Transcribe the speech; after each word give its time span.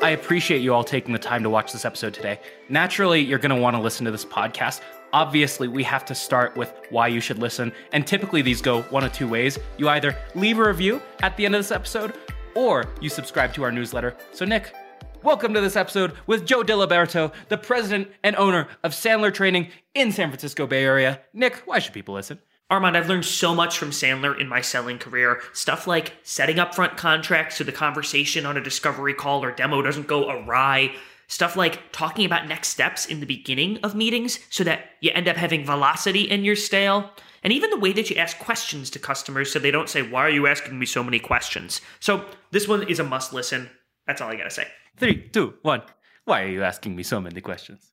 I 0.00 0.10
appreciate 0.10 0.62
you 0.62 0.72
all 0.72 0.84
taking 0.84 1.12
the 1.12 1.18
time 1.18 1.42
to 1.42 1.50
watch 1.50 1.72
this 1.72 1.84
episode 1.84 2.14
today. 2.14 2.38
Naturally, 2.68 3.20
you're 3.20 3.40
going 3.40 3.54
to 3.54 3.60
want 3.60 3.74
to 3.74 3.82
listen 3.82 4.04
to 4.04 4.12
this 4.12 4.24
podcast. 4.24 4.80
Obviously, 5.12 5.66
we 5.66 5.82
have 5.82 6.04
to 6.04 6.14
start 6.14 6.56
with 6.56 6.72
why 6.90 7.08
you 7.08 7.18
should 7.20 7.40
listen. 7.40 7.72
And 7.92 8.06
typically, 8.06 8.40
these 8.40 8.62
go 8.62 8.82
one 8.82 9.02
of 9.02 9.12
two 9.12 9.26
ways. 9.26 9.58
You 9.76 9.88
either 9.88 10.16
leave 10.36 10.60
a 10.60 10.68
review 10.68 11.02
at 11.22 11.36
the 11.36 11.44
end 11.46 11.56
of 11.56 11.58
this 11.58 11.72
episode, 11.72 12.14
or 12.54 12.84
you 13.00 13.08
subscribe 13.08 13.52
to 13.54 13.64
our 13.64 13.72
newsletter. 13.72 14.16
So, 14.30 14.44
Nick, 14.44 14.72
welcome 15.24 15.52
to 15.54 15.60
this 15.60 15.74
episode 15.74 16.12
with 16.28 16.46
Joe 16.46 16.62
Diliberto, 16.62 17.32
the 17.48 17.58
president 17.58 18.08
and 18.22 18.36
owner 18.36 18.68
of 18.84 18.92
Sandler 18.92 19.34
Training 19.34 19.66
in 19.94 20.12
San 20.12 20.28
Francisco 20.28 20.68
Bay 20.68 20.84
Area. 20.84 21.22
Nick, 21.32 21.56
why 21.66 21.80
should 21.80 21.92
people 21.92 22.14
listen? 22.14 22.38
Armand, 22.70 22.98
I've 22.98 23.08
learned 23.08 23.24
so 23.24 23.54
much 23.54 23.78
from 23.78 23.90
Sandler 23.90 24.38
in 24.38 24.46
my 24.46 24.60
selling 24.60 24.98
career. 24.98 25.40
Stuff 25.54 25.86
like 25.86 26.12
setting 26.22 26.58
up 26.58 26.74
front 26.74 26.98
contracts 26.98 27.56
so 27.56 27.64
the 27.64 27.72
conversation 27.72 28.44
on 28.44 28.58
a 28.58 28.62
discovery 28.62 29.14
call 29.14 29.42
or 29.42 29.52
demo 29.52 29.80
doesn't 29.80 30.06
go 30.06 30.28
awry. 30.28 30.94
Stuff 31.28 31.56
like 31.56 31.92
talking 31.92 32.26
about 32.26 32.46
next 32.46 32.68
steps 32.68 33.06
in 33.06 33.20
the 33.20 33.26
beginning 33.26 33.78
of 33.78 33.94
meetings 33.94 34.38
so 34.50 34.64
that 34.64 34.90
you 35.00 35.10
end 35.14 35.28
up 35.28 35.36
having 35.36 35.64
velocity 35.64 36.22
in 36.22 36.44
your 36.44 36.56
stale. 36.56 37.10
And 37.42 37.54
even 37.54 37.70
the 37.70 37.78
way 37.78 37.92
that 37.92 38.10
you 38.10 38.16
ask 38.16 38.38
questions 38.38 38.90
to 38.90 38.98
customers 38.98 39.50
so 39.50 39.58
they 39.58 39.70
don't 39.70 39.88
say, 39.88 40.02
Why 40.02 40.22
are 40.22 40.30
you 40.30 40.46
asking 40.46 40.78
me 40.78 40.84
so 40.84 41.02
many 41.02 41.18
questions? 41.18 41.80
So 42.00 42.24
this 42.50 42.68
one 42.68 42.82
is 42.82 42.98
a 42.98 43.04
must 43.04 43.32
listen. 43.32 43.70
That's 44.06 44.20
all 44.20 44.28
I 44.28 44.36
gotta 44.36 44.50
say. 44.50 44.66
Three, 44.98 45.28
two, 45.28 45.54
one. 45.62 45.82
Why 46.24 46.42
are 46.42 46.48
you 46.48 46.64
asking 46.64 46.96
me 46.96 47.02
so 47.02 47.18
many 47.18 47.40
questions? 47.40 47.92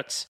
products 0.01 0.30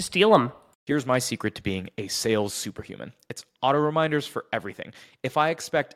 to 0.01 0.05
steal 0.05 0.31
them. 0.31 0.51
Here's 0.85 1.05
my 1.05 1.19
secret 1.19 1.53
to 1.55 1.61
being 1.61 1.89
a 1.97 2.07
sales 2.07 2.53
superhuman 2.53 3.13
it's 3.29 3.45
auto 3.61 3.77
reminders 3.77 4.25
for 4.25 4.45
everything. 4.51 4.93
If 5.21 5.37
I 5.37 5.49
expect 5.49 5.95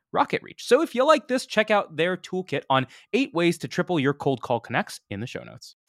RocketReach. 0.15 0.59
So 0.59 0.81
if 0.81 0.93
you 0.95 1.05
like 1.05 1.27
this, 1.27 1.45
check 1.45 1.71
out 1.71 1.95
their 1.95 2.17
toolkit 2.17 2.63
on 2.69 2.87
eight 3.13 3.33
ways 3.33 3.57
to 3.59 3.67
triple 3.67 3.99
your 3.99 4.13
cold 4.13 4.41
call 4.41 4.59
connects 4.59 4.99
in 5.09 5.19
the 5.19 5.27
show 5.27 5.43
notes. 5.43 5.75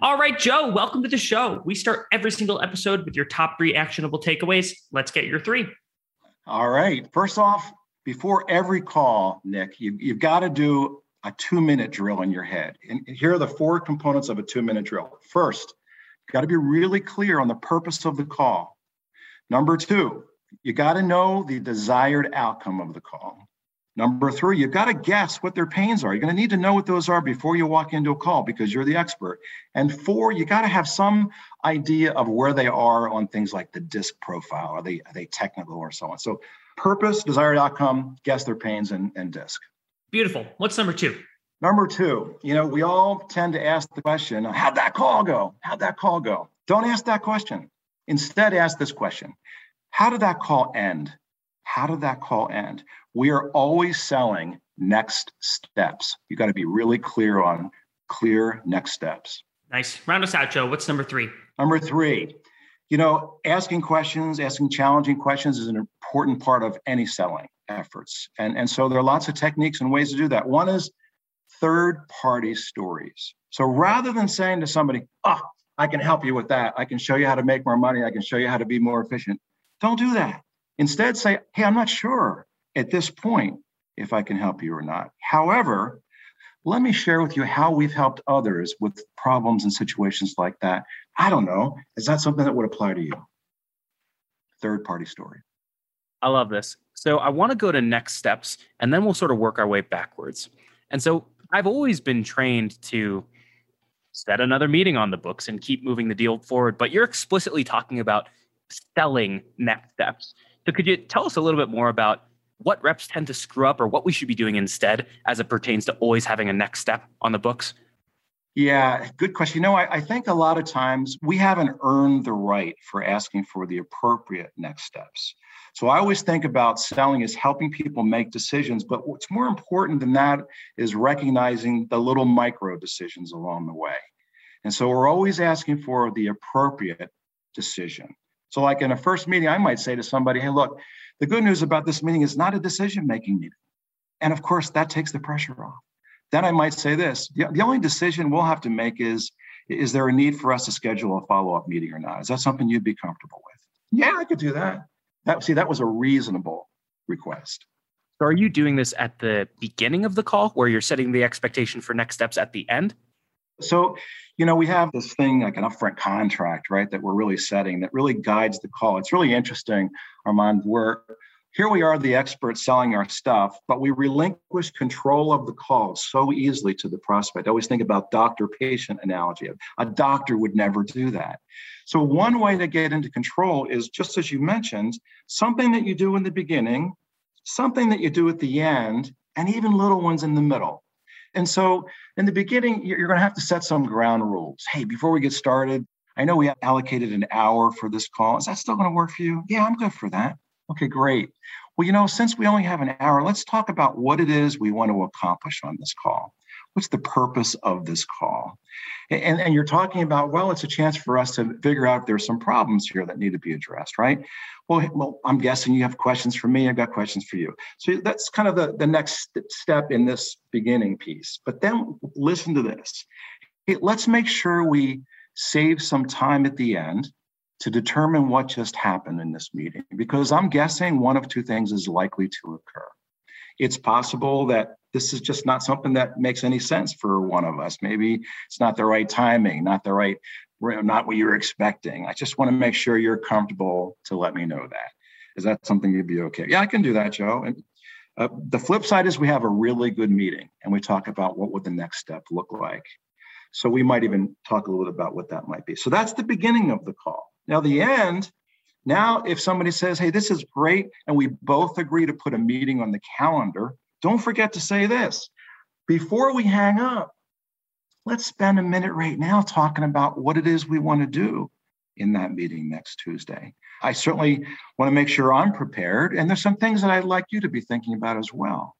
All 0.00 0.16
right, 0.16 0.38
Joe, 0.38 0.70
welcome 0.70 1.02
to 1.02 1.08
the 1.08 1.18
show. 1.18 1.60
We 1.64 1.74
start 1.74 2.06
every 2.12 2.30
single 2.30 2.62
episode 2.62 3.04
with 3.04 3.16
your 3.16 3.24
top 3.24 3.58
three 3.58 3.74
actionable 3.74 4.20
takeaways. 4.20 4.72
Let's 4.92 5.10
get 5.10 5.24
your 5.24 5.40
three. 5.40 5.66
All 6.46 6.68
right. 6.70 7.04
First 7.12 7.36
off, 7.36 7.72
before 8.04 8.48
every 8.48 8.80
call, 8.80 9.40
Nick, 9.42 9.80
you, 9.80 9.96
you've 9.98 10.20
got 10.20 10.40
to 10.40 10.50
do 10.50 11.02
a 11.24 11.32
two 11.36 11.60
minute 11.60 11.90
drill 11.90 12.22
in 12.22 12.30
your 12.30 12.44
head. 12.44 12.78
And 12.88 13.00
here 13.08 13.34
are 13.34 13.38
the 13.38 13.48
four 13.48 13.80
components 13.80 14.28
of 14.28 14.38
a 14.38 14.42
two 14.44 14.62
minute 14.62 14.84
drill. 14.84 15.18
First, 15.30 15.74
you 16.28 16.32
got 16.32 16.42
to 16.42 16.46
be 16.46 16.54
really 16.54 17.00
clear 17.00 17.40
on 17.40 17.48
the 17.48 17.56
purpose 17.56 18.04
of 18.04 18.16
the 18.16 18.24
call. 18.24 18.78
Number 19.50 19.76
two, 19.76 20.22
you 20.62 20.74
got 20.74 20.92
to 20.92 21.02
know 21.02 21.42
the 21.42 21.58
desired 21.58 22.28
outcome 22.34 22.80
of 22.80 22.94
the 22.94 23.00
call. 23.00 23.47
Number 23.98 24.30
three, 24.30 24.58
you've 24.58 24.70
got 24.70 24.84
to 24.84 24.94
guess 24.94 25.38
what 25.38 25.56
their 25.56 25.66
pains 25.66 26.04
are. 26.04 26.14
You're 26.14 26.20
going 26.20 26.32
to 26.32 26.40
need 26.40 26.50
to 26.50 26.56
know 26.56 26.72
what 26.72 26.86
those 26.86 27.08
are 27.08 27.20
before 27.20 27.56
you 27.56 27.66
walk 27.66 27.92
into 27.92 28.12
a 28.12 28.16
call 28.16 28.44
because 28.44 28.72
you're 28.72 28.84
the 28.84 28.94
expert. 28.94 29.40
And 29.74 29.92
four, 29.92 30.30
you 30.30 30.44
got 30.44 30.62
to 30.62 30.68
have 30.68 30.86
some 30.86 31.30
idea 31.64 32.12
of 32.12 32.28
where 32.28 32.52
they 32.52 32.68
are 32.68 33.08
on 33.08 33.26
things 33.26 33.52
like 33.52 33.72
the 33.72 33.80
disc 33.80 34.14
profile. 34.22 34.68
Are 34.68 34.82
they 34.82 35.00
are 35.04 35.12
they 35.12 35.26
technical 35.26 35.78
or 35.78 35.90
so 35.90 36.12
on? 36.12 36.18
So 36.20 36.40
purpose, 36.76 37.24
desired 37.24 37.58
outcome, 37.58 38.14
guess 38.22 38.44
their 38.44 38.54
pains, 38.54 38.92
and, 38.92 39.10
and 39.16 39.32
disc. 39.32 39.60
Beautiful. 40.12 40.46
What's 40.58 40.78
number 40.78 40.92
two? 40.92 41.18
Number 41.60 41.88
two, 41.88 42.38
you 42.44 42.54
know, 42.54 42.68
we 42.68 42.82
all 42.82 43.18
tend 43.18 43.54
to 43.54 43.66
ask 43.66 43.92
the 43.96 44.02
question, 44.02 44.44
how'd 44.44 44.76
that 44.76 44.94
call 44.94 45.24
go? 45.24 45.56
How'd 45.58 45.80
that 45.80 45.96
call 45.96 46.20
go? 46.20 46.50
Don't 46.68 46.84
ask 46.84 47.06
that 47.06 47.22
question. 47.22 47.68
Instead, 48.06 48.54
ask 48.54 48.78
this 48.78 48.92
question. 48.92 49.34
How 49.90 50.10
did 50.10 50.20
that 50.20 50.38
call 50.38 50.70
end? 50.76 51.12
How 51.68 51.86
did 51.86 52.00
that 52.00 52.22
call 52.22 52.48
end? 52.50 52.82
We 53.12 53.30
are 53.30 53.50
always 53.50 54.00
selling 54.00 54.58
next 54.78 55.32
steps. 55.40 56.16
You 56.30 56.36
got 56.36 56.46
to 56.46 56.54
be 56.54 56.64
really 56.64 56.96
clear 56.96 57.42
on 57.42 57.70
clear 58.08 58.62
next 58.64 58.92
steps. 58.92 59.42
Nice. 59.70 60.00
Round 60.08 60.24
us 60.24 60.34
out, 60.34 60.50
Joe. 60.50 60.66
What's 60.66 60.88
number 60.88 61.04
three? 61.04 61.28
Number 61.58 61.78
three, 61.78 62.34
you 62.88 62.96
know, 62.96 63.38
asking 63.44 63.82
questions, 63.82 64.40
asking 64.40 64.70
challenging 64.70 65.18
questions 65.18 65.58
is 65.58 65.68
an 65.68 65.76
important 65.76 66.40
part 66.40 66.62
of 66.62 66.78
any 66.86 67.04
selling 67.04 67.46
efforts. 67.68 68.30
And, 68.38 68.56
and 68.56 68.68
so 68.68 68.88
there 68.88 68.98
are 68.98 69.02
lots 69.02 69.28
of 69.28 69.34
techniques 69.34 69.82
and 69.82 69.92
ways 69.92 70.10
to 70.12 70.16
do 70.16 70.26
that. 70.28 70.48
One 70.48 70.70
is 70.70 70.90
third 71.60 72.00
party 72.08 72.54
stories. 72.54 73.34
So 73.50 73.66
rather 73.66 74.12
than 74.14 74.26
saying 74.26 74.60
to 74.60 74.66
somebody, 74.66 75.02
oh, 75.24 75.40
I 75.76 75.86
can 75.86 76.00
help 76.00 76.24
you 76.24 76.34
with 76.34 76.48
that, 76.48 76.72
I 76.78 76.86
can 76.86 76.96
show 76.96 77.16
you 77.16 77.26
how 77.26 77.34
to 77.34 77.44
make 77.44 77.66
more 77.66 77.76
money, 77.76 78.04
I 78.04 78.10
can 78.10 78.22
show 78.22 78.38
you 78.38 78.48
how 78.48 78.56
to 78.56 78.64
be 78.64 78.78
more 78.78 79.02
efficient, 79.02 79.38
don't 79.82 79.98
do 79.98 80.14
that. 80.14 80.42
Instead, 80.78 81.16
say, 81.16 81.38
hey, 81.54 81.64
I'm 81.64 81.74
not 81.74 81.88
sure 81.88 82.46
at 82.76 82.90
this 82.90 83.10
point 83.10 83.58
if 83.96 84.12
I 84.12 84.22
can 84.22 84.36
help 84.36 84.62
you 84.62 84.74
or 84.74 84.82
not. 84.82 85.10
However, 85.20 86.00
let 86.64 86.82
me 86.82 86.92
share 86.92 87.20
with 87.22 87.36
you 87.36 87.44
how 87.44 87.72
we've 87.72 87.92
helped 87.92 88.20
others 88.26 88.74
with 88.80 89.02
problems 89.16 89.64
and 89.64 89.72
situations 89.72 90.34
like 90.38 90.58
that. 90.60 90.84
I 91.16 91.30
don't 91.30 91.44
know. 91.44 91.76
Is 91.96 92.06
that 92.06 92.20
something 92.20 92.44
that 92.44 92.54
would 92.54 92.66
apply 92.66 92.94
to 92.94 93.00
you? 93.00 93.14
Third 94.60 94.84
party 94.84 95.04
story. 95.04 95.40
I 96.20 96.28
love 96.28 96.48
this. 96.48 96.76
So 96.94 97.18
I 97.18 97.28
want 97.28 97.52
to 97.52 97.56
go 97.56 97.70
to 97.70 97.80
next 97.80 98.16
steps 98.16 98.58
and 98.80 98.92
then 98.92 99.04
we'll 99.04 99.14
sort 99.14 99.30
of 99.30 99.38
work 99.38 99.58
our 99.58 99.66
way 99.66 99.80
backwards. 99.80 100.48
And 100.90 101.02
so 101.02 101.26
I've 101.52 101.66
always 101.66 102.00
been 102.00 102.24
trained 102.24 102.80
to 102.82 103.24
set 104.12 104.40
another 104.40 104.68
meeting 104.68 104.96
on 104.96 105.10
the 105.10 105.16
books 105.16 105.48
and 105.48 105.60
keep 105.60 105.84
moving 105.84 106.08
the 106.08 106.14
deal 106.14 106.38
forward, 106.38 106.76
but 106.76 106.90
you're 106.90 107.04
explicitly 107.04 107.62
talking 107.62 108.00
about 108.00 108.28
selling 108.96 109.42
next 109.58 109.92
steps. 109.92 110.34
So 110.68 110.72
could 110.72 110.86
you 110.86 110.98
tell 110.98 111.24
us 111.24 111.36
a 111.36 111.40
little 111.40 111.58
bit 111.58 111.70
more 111.70 111.88
about 111.88 112.24
what 112.58 112.82
reps 112.84 113.06
tend 113.06 113.28
to 113.28 113.32
screw 113.32 113.66
up 113.66 113.80
or 113.80 113.88
what 113.88 114.04
we 114.04 114.12
should 114.12 114.28
be 114.28 114.34
doing 114.34 114.56
instead 114.56 115.06
as 115.26 115.40
it 115.40 115.48
pertains 115.48 115.86
to 115.86 115.94
always 115.94 116.26
having 116.26 116.50
a 116.50 116.52
next 116.52 116.80
step 116.80 117.04
on 117.22 117.32
the 117.32 117.38
books? 117.38 117.72
Yeah, 118.54 119.08
good 119.16 119.32
question. 119.32 119.56
You 119.56 119.62
know, 119.62 119.74
I, 119.74 119.94
I, 119.94 120.00
think 120.02 120.26
a 120.26 120.34
lot 120.34 120.58
of 120.58 120.66
times 120.66 121.16
we 121.22 121.38
haven't 121.38 121.74
earned 121.82 122.26
the 122.26 122.34
right 122.34 122.74
for 122.82 123.02
asking 123.02 123.44
for 123.44 123.66
the 123.66 123.78
appropriate 123.78 124.50
next 124.58 124.82
steps. 124.82 125.34
So 125.72 125.88
I 125.88 126.00
always 126.00 126.20
think 126.20 126.44
about 126.44 126.78
selling 126.78 127.22
as 127.22 127.34
helping 127.34 127.72
people 127.72 128.02
make 128.02 128.30
decisions, 128.30 128.84
but 128.84 129.08
what's 129.08 129.30
more 129.30 129.46
important 129.46 130.00
than 130.00 130.12
that 130.12 130.40
is 130.76 130.94
recognizing 130.94 131.86
the 131.88 131.98
little 131.98 132.26
micro 132.26 132.76
decisions 132.76 133.32
along 133.32 133.68
the 133.68 133.74
way. 133.74 133.96
And 134.64 134.74
so 134.74 134.88
we're 134.88 135.08
always 135.08 135.40
asking 135.40 135.78
for 135.78 136.10
the 136.10 136.26
appropriate 136.26 137.08
decision. 137.54 138.14
So, 138.50 138.62
like 138.62 138.82
in 138.82 138.92
a 138.92 138.96
first 138.96 139.28
meeting, 139.28 139.48
I 139.48 139.58
might 139.58 139.78
say 139.78 139.94
to 139.94 140.02
somebody, 140.02 140.40
hey, 140.40 140.48
look, 140.48 140.78
the 141.20 141.26
good 141.26 141.44
news 141.44 141.62
about 141.62 141.84
this 141.84 142.02
meeting 142.02 142.22
is 142.22 142.36
not 142.36 142.54
a 142.54 142.60
decision 142.60 143.06
making 143.06 143.36
meeting. 143.40 143.50
And 144.20 144.32
of 144.32 144.42
course, 144.42 144.70
that 144.70 144.90
takes 144.90 145.12
the 145.12 145.18
pressure 145.18 145.64
off. 145.64 145.74
Then 146.30 146.44
I 146.44 146.50
might 146.50 146.74
say 146.74 146.94
this 146.94 147.28
the, 147.34 147.46
the 147.52 147.62
only 147.62 147.78
decision 147.78 148.30
we'll 148.30 148.42
have 148.42 148.60
to 148.62 148.70
make 148.70 149.00
is 149.00 149.30
is 149.68 149.92
there 149.92 150.08
a 150.08 150.12
need 150.12 150.36
for 150.36 150.52
us 150.52 150.64
to 150.64 150.72
schedule 150.72 151.18
a 151.18 151.26
follow 151.26 151.54
up 151.54 151.68
meeting 151.68 151.92
or 151.92 151.98
not? 151.98 152.20
Is 152.22 152.28
that 152.28 152.40
something 152.40 152.68
you'd 152.68 152.84
be 152.84 152.94
comfortable 152.94 153.42
with? 153.44 154.00
Yeah, 154.00 154.14
I 154.16 154.24
could 154.24 154.38
do 154.38 154.52
that. 154.52 154.86
That 155.24 155.42
see, 155.42 155.54
that 155.54 155.68
was 155.68 155.80
a 155.80 155.86
reasonable 155.86 156.68
request. 157.06 157.66
So 158.18 158.26
are 158.26 158.32
you 158.32 158.48
doing 158.48 158.76
this 158.76 158.94
at 158.98 159.18
the 159.20 159.48
beginning 159.60 160.04
of 160.04 160.14
the 160.14 160.22
call 160.22 160.50
where 160.50 160.68
you're 160.68 160.80
setting 160.80 161.12
the 161.12 161.22
expectation 161.22 161.80
for 161.80 161.94
next 161.94 162.16
steps 162.16 162.36
at 162.36 162.52
the 162.52 162.68
end? 162.68 162.94
So, 163.60 163.96
you 164.36 164.46
know, 164.46 164.54
we 164.54 164.66
have 164.68 164.90
this 164.92 165.14
thing 165.14 165.40
like 165.40 165.56
an 165.56 165.64
upfront 165.64 165.96
contract, 165.96 166.70
right, 166.70 166.90
that 166.90 167.02
we're 167.02 167.14
really 167.14 167.36
setting 167.36 167.80
that 167.80 167.92
really 167.92 168.14
guides 168.14 168.60
the 168.60 168.68
call. 168.68 168.98
It's 168.98 169.12
really 169.12 169.34
interesting, 169.34 169.90
Armand. 170.24 170.62
We're 170.64 170.98
here 171.58 171.68
we 171.68 171.82
are, 171.82 171.98
the 171.98 172.14
experts 172.14 172.64
selling 172.64 172.94
our 172.94 173.08
stuff, 173.08 173.58
but 173.66 173.80
we 173.80 173.90
relinquish 173.90 174.70
control 174.70 175.32
of 175.32 175.46
the 175.46 175.54
call 175.54 175.96
so 175.96 176.32
easily 176.32 176.74
to 176.74 176.88
the 176.88 176.98
prospect. 176.98 177.48
I 177.48 177.50
always 177.50 177.66
think 177.66 177.82
about 177.82 178.10
doctor 178.10 178.46
patient 178.46 179.00
analogy. 179.02 179.48
A 179.78 179.86
doctor 179.86 180.36
would 180.36 180.54
never 180.54 180.84
do 180.84 181.10
that. 181.12 181.40
So, 181.86 182.00
one 182.02 182.38
way 182.38 182.56
to 182.58 182.66
get 182.66 182.92
into 182.92 183.10
control 183.10 183.66
is 183.66 183.88
just 183.88 184.18
as 184.18 184.30
you 184.30 184.40
mentioned, 184.40 185.00
something 185.26 185.72
that 185.72 185.84
you 185.84 185.94
do 185.94 186.16
in 186.16 186.22
the 186.22 186.30
beginning, 186.30 186.92
something 187.44 187.88
that 187.88 188.00
you 188.00 188.10
do 188.10 188.28
at 188.28 188.38
the 188.38 188.60
end, 188.60 189.12
and 189.34 189.48
even 189.48 189.72
little 189.72 190.00
ones 190.00 190.22
in 190.22 190.34
the 190.34 190.42
middle. 190.42 190.84
And 191.34 191.48
so 191.48 191.88
in 192.16 192.26
the 192.26 192.32
beginning, 192.32 192.84
you're 192.84 193.06
going 193.06 193.18
to 193.18 193.22
have 193.22 193.34
to 193.34 193.40
set 193.40 193.64
some 193.64 193.84
ground 193.84 194.22
rules. 194.22 194.64
Hey, 194.70 194.84
before 194.84 195.10
we 195.10 195.20
get 195.20 195.32
started, 195.32 195.86
I 196.16 196.24
know 196.24 196.36
we 196.36 196.50
allocated 196.62 197.12
an 197.12 197.26
hour 197.30 197.70
for 197.72 197.88
this 197.88 198.08
call. 198.08 198.38
Is 198.38 198.46
that 198.46 198.58
still 198.58 198.74
going 198.74 198.90
to 198.90 198.94
work 198.94 199.10
for 199.10 199.22
you? 199.22 199.44
Yeah, 199.48 199.64
I'm 199.64 199.76
good 199.76 199.92
for 199.92 200.10
that. 200.10 200.36
Okay, 200.70 200.88
great. 200.88 201.30
Well, 201.76 201.86
you 201.86 201.92
know, 201.92 202.06
since 202.06 202.36
we 202.36 202.46
only 202.46 202.64
have 202.64 202.80
an 202.80 202.96
hour, 202.98 203.22
let's 203.22 203.44
talk 203.44 203.68
about 203.68 203.96
what 203.96 204.20
it 204.20 204.28
is 204.28 204.58
we 204.58 204.72
want 204.72 204.90
to 204.90 205.04
accomplish 205.04 205.60
on 205.62 205.76
this 205.78 205.94
call 205.94 206.34
what's 206.78 206.86
the 206.86 206.98
purpose 206.98 207.56
of 207.64 207.84
this 207.84 208.04
call? 208.04 208.56
And, 209.10 209.40
and 209.40 209.52
you're 209.52 209.64
talking 209.64 210.02
about, 210.02 210.30
well, 210.30 210.52
it's 210.52 210.62
a 210.62 210.68
chance 210.68 210.96
for 210.96 211.18
us 211.18 211.34
to 211.34 211.58
figure 211.60 211.88
out 211.88 212.02
if 212.02 212.06
there's 212.06 212.24
some 212.24 212.38
problems 212.38 212.86
here 212.86 213.04
that 213.04 213.18
need 213.18 213.32
to 213.32 213.38
be 213.40 213.52
addressed, 213.52 213.98
right? 213.98 214.20
Well, 214.68 214.88
well, 214.94 215.18
I'm 215.24 215.38
guessing 215.38 215.74
you 215.74 215.82
have 215.82 215.98
questions 215.98 216.36
for 216.36 216.46
me. 216.46 216.68
I've 216.68 216.76
got 216.76 216.92
questions 216.92 217.24
for 217.24 217.34
you. 217.36 217.52
So 217.78 217.96
that's 218.04 218.30
kind 218.30 218.46
of 218.46 218.54
the, 218.54 218.76
the 218.78 218.86
next 218.86 219.36
step 219.48 219.90
in 219.90 220.06
this 220.06 220.36
beginning 220.52 220.98
piece. 220.98 221.40
But 221.44 221.60
then 221.60 221.98
listen 222.14 222.54
to 222.54 222.62
this. 222.62 223.04
Let's 223.80 224.06
make 224.06 224.28
sure 224.28 224.62
we 224.62 225.00
save 225.34 225.82
some 225.82 226.04
time 226.04 226.46
at 226.46 226.56
the 226.56 226.76
end 226.76 227.10
to 227.58 227.70
determine 227.70 228.28
what 228.28 228.46
just 228.46 228.76
happened 228.76 229.20
in 229.20 229.32
this 229.32 229.50
meeting, 229.52 229.82
because 229.96 230.30
I'm 230.30 230.48
guessing 230.48 231.00
one 231.00 231.16
of 231.16 231.26
two 231.26 231.42
things 231.42 231.72
is 231.72 231.88
likely 231.88 232.28
to 232.28 232.54
occur. 232.54 232.86
It's 233.58 233.78
possible 233.78 234.46
that 234.46 234.76
this 234.92 235.12
is 235.12 235.20
just 235.20 235.44
not 235.44 235.62
something 235.62 235.92
that 235.94 236.18
makes 236.18 236.44
any 236.44 236.58
sense 236.58 236.92
for 236.92 237.20
one 237.20 237.44
of 237.44 237.58
us. 237.60 237.78
Maybe 237.82 238.20
it's 238.46 238.60
not 238.60 238.76
the 238.76 238.84
right 238.84 239.08
timing, 239.08 239.64
not 239.64 239.84
the 239.84 239.92
right, 239.92 240.16
not 240.60 241.06
what 241.06 241.16
you're 241.16 241.34
expecting. 241.34 242.06
I 242.06 242.14
just 242.14 242.38
want 242.38 242.50
to 242.50 242.56
make 242.56 242.74
sure 242.74 242.96
you're 242.96 243.18
comfortable 243.18 243.96
to 244.06 244.16
let 244.16 244.34
me 244.34 244.46
know 244.46 244.66
that. 244.70 244.90
Is 245.36 245.44
that 245.44 245.66
something 245.66 245.92
you'd 245.92 246.06
be 246.06 246.22
okay? 246.22 246.46
Yeah, 246.48 246.60
I 246.60 246.66
can 246.66 246.82
do 246.82 246.94
that, 246.94 247.12
Joe. 247.12 247.44
And 247.44 247.62
uh, 248.16 248.28
the 248.48 248.58
flip 248.58 248.84
side 248.84 249.06
is 249.06 249.18
we 249.18 249.28
have 249.28 249.44
a 249.44 249.48
really 249.48 249.90
good 249.90 250.10
meeting 250.10 250.48
and 250.64 250.72
we 250.72 250.80
talk 250.80 251.06
about 251.06 251.38
what 251.38 251.52
would 251.52 251.64
the 251.64 251.70
next 251.70 251.98
step 251.98 252.24
look 252.30 252.50
like. 252.50 252.84
So 253.52 253.68
we 253.68 253.82
might 253.82 254.04
even 254.04 254.36
talk 254.48 254.66
a 254.66 254.70
little 254.70 254.86
bit 254.86 254.94
about 254.94 255.14
what 255.14 255.30
that 255.30 255.46
might 255.46 255.64
be. 255.64 255.76
So 255.76 255.90
that's 255.90 256.14
the 256.14 256.24
beginning 256.24 256.70
of 256.70 256.84
the 256.84 256.92
call. 256.92 257.32
Now 257.46 257.60
the 257.60 257.80
end. 257.80 258.30
Now, 258.88 259.22
if 259.24 259.38
somebody 259.38 259.70
says, 259.70 259.98
"Hey, 259.98 260.08
this 260.08 260.30
is 260.30 260.44
great," 260.44 260.88
and 261.06 261.14
we 261.14 261.26
both 261.42 261.76
agree 261.76 262.06
to 262.06 262.14
put 262.14 262.32
a 262.32 262.38
meeting 262.38 262.80
on 262.80 262.90
the 262.90 263.00
calendar, 263.18 263.74
don't 264.00 264.16
forget 264.16 264.54
to 264.54 264.62
say 264.62 264.86
this 264.86 265.28
before 265.86 266.34
we 266.34 266.44
hang 266.44 266.80
up. 266.80 267.12
Let's 268.06 268.24
spend 268.24 268.58
a 268.58 268.62
minute 268.62 268.94
right 268.94 269.18
now 269.18 269.42
talking 269.42 269.84
about 269.84 270.18
what 270.18 270.38
it 270.38 270.46
is 270.46 270.66
we 270.66 270.78
want 270.78 271.02
to 271.02 271.06
do 271.06 271.50
in 271.98 272.14
that 272.14 272.32
meeting 272.32 272.70
next 272.70 272.96
Tuesday. 272.96 273.52
I 273.82 273.92
certainly 273.92 274.46
want 274.78 274.88
to 274.88 274.94
make 274.94 275.10
sure 275.10 275.34
I'm 275.34 275.52
prepared, 275.52 276.14
and 276.14 276.26
there's 276.26 276.40
some 276.40 276.56
things 276.56 276.80
that 276.80 276.90
I'd 276.90 277.04
like 277.04 277.26
you 277.30 277.42
to 277.42 277.48
be 277.50 277.60
thinking 277.60 277.92
about 277.92 278.16
as 278.16 278.32
well. 278.32 278.74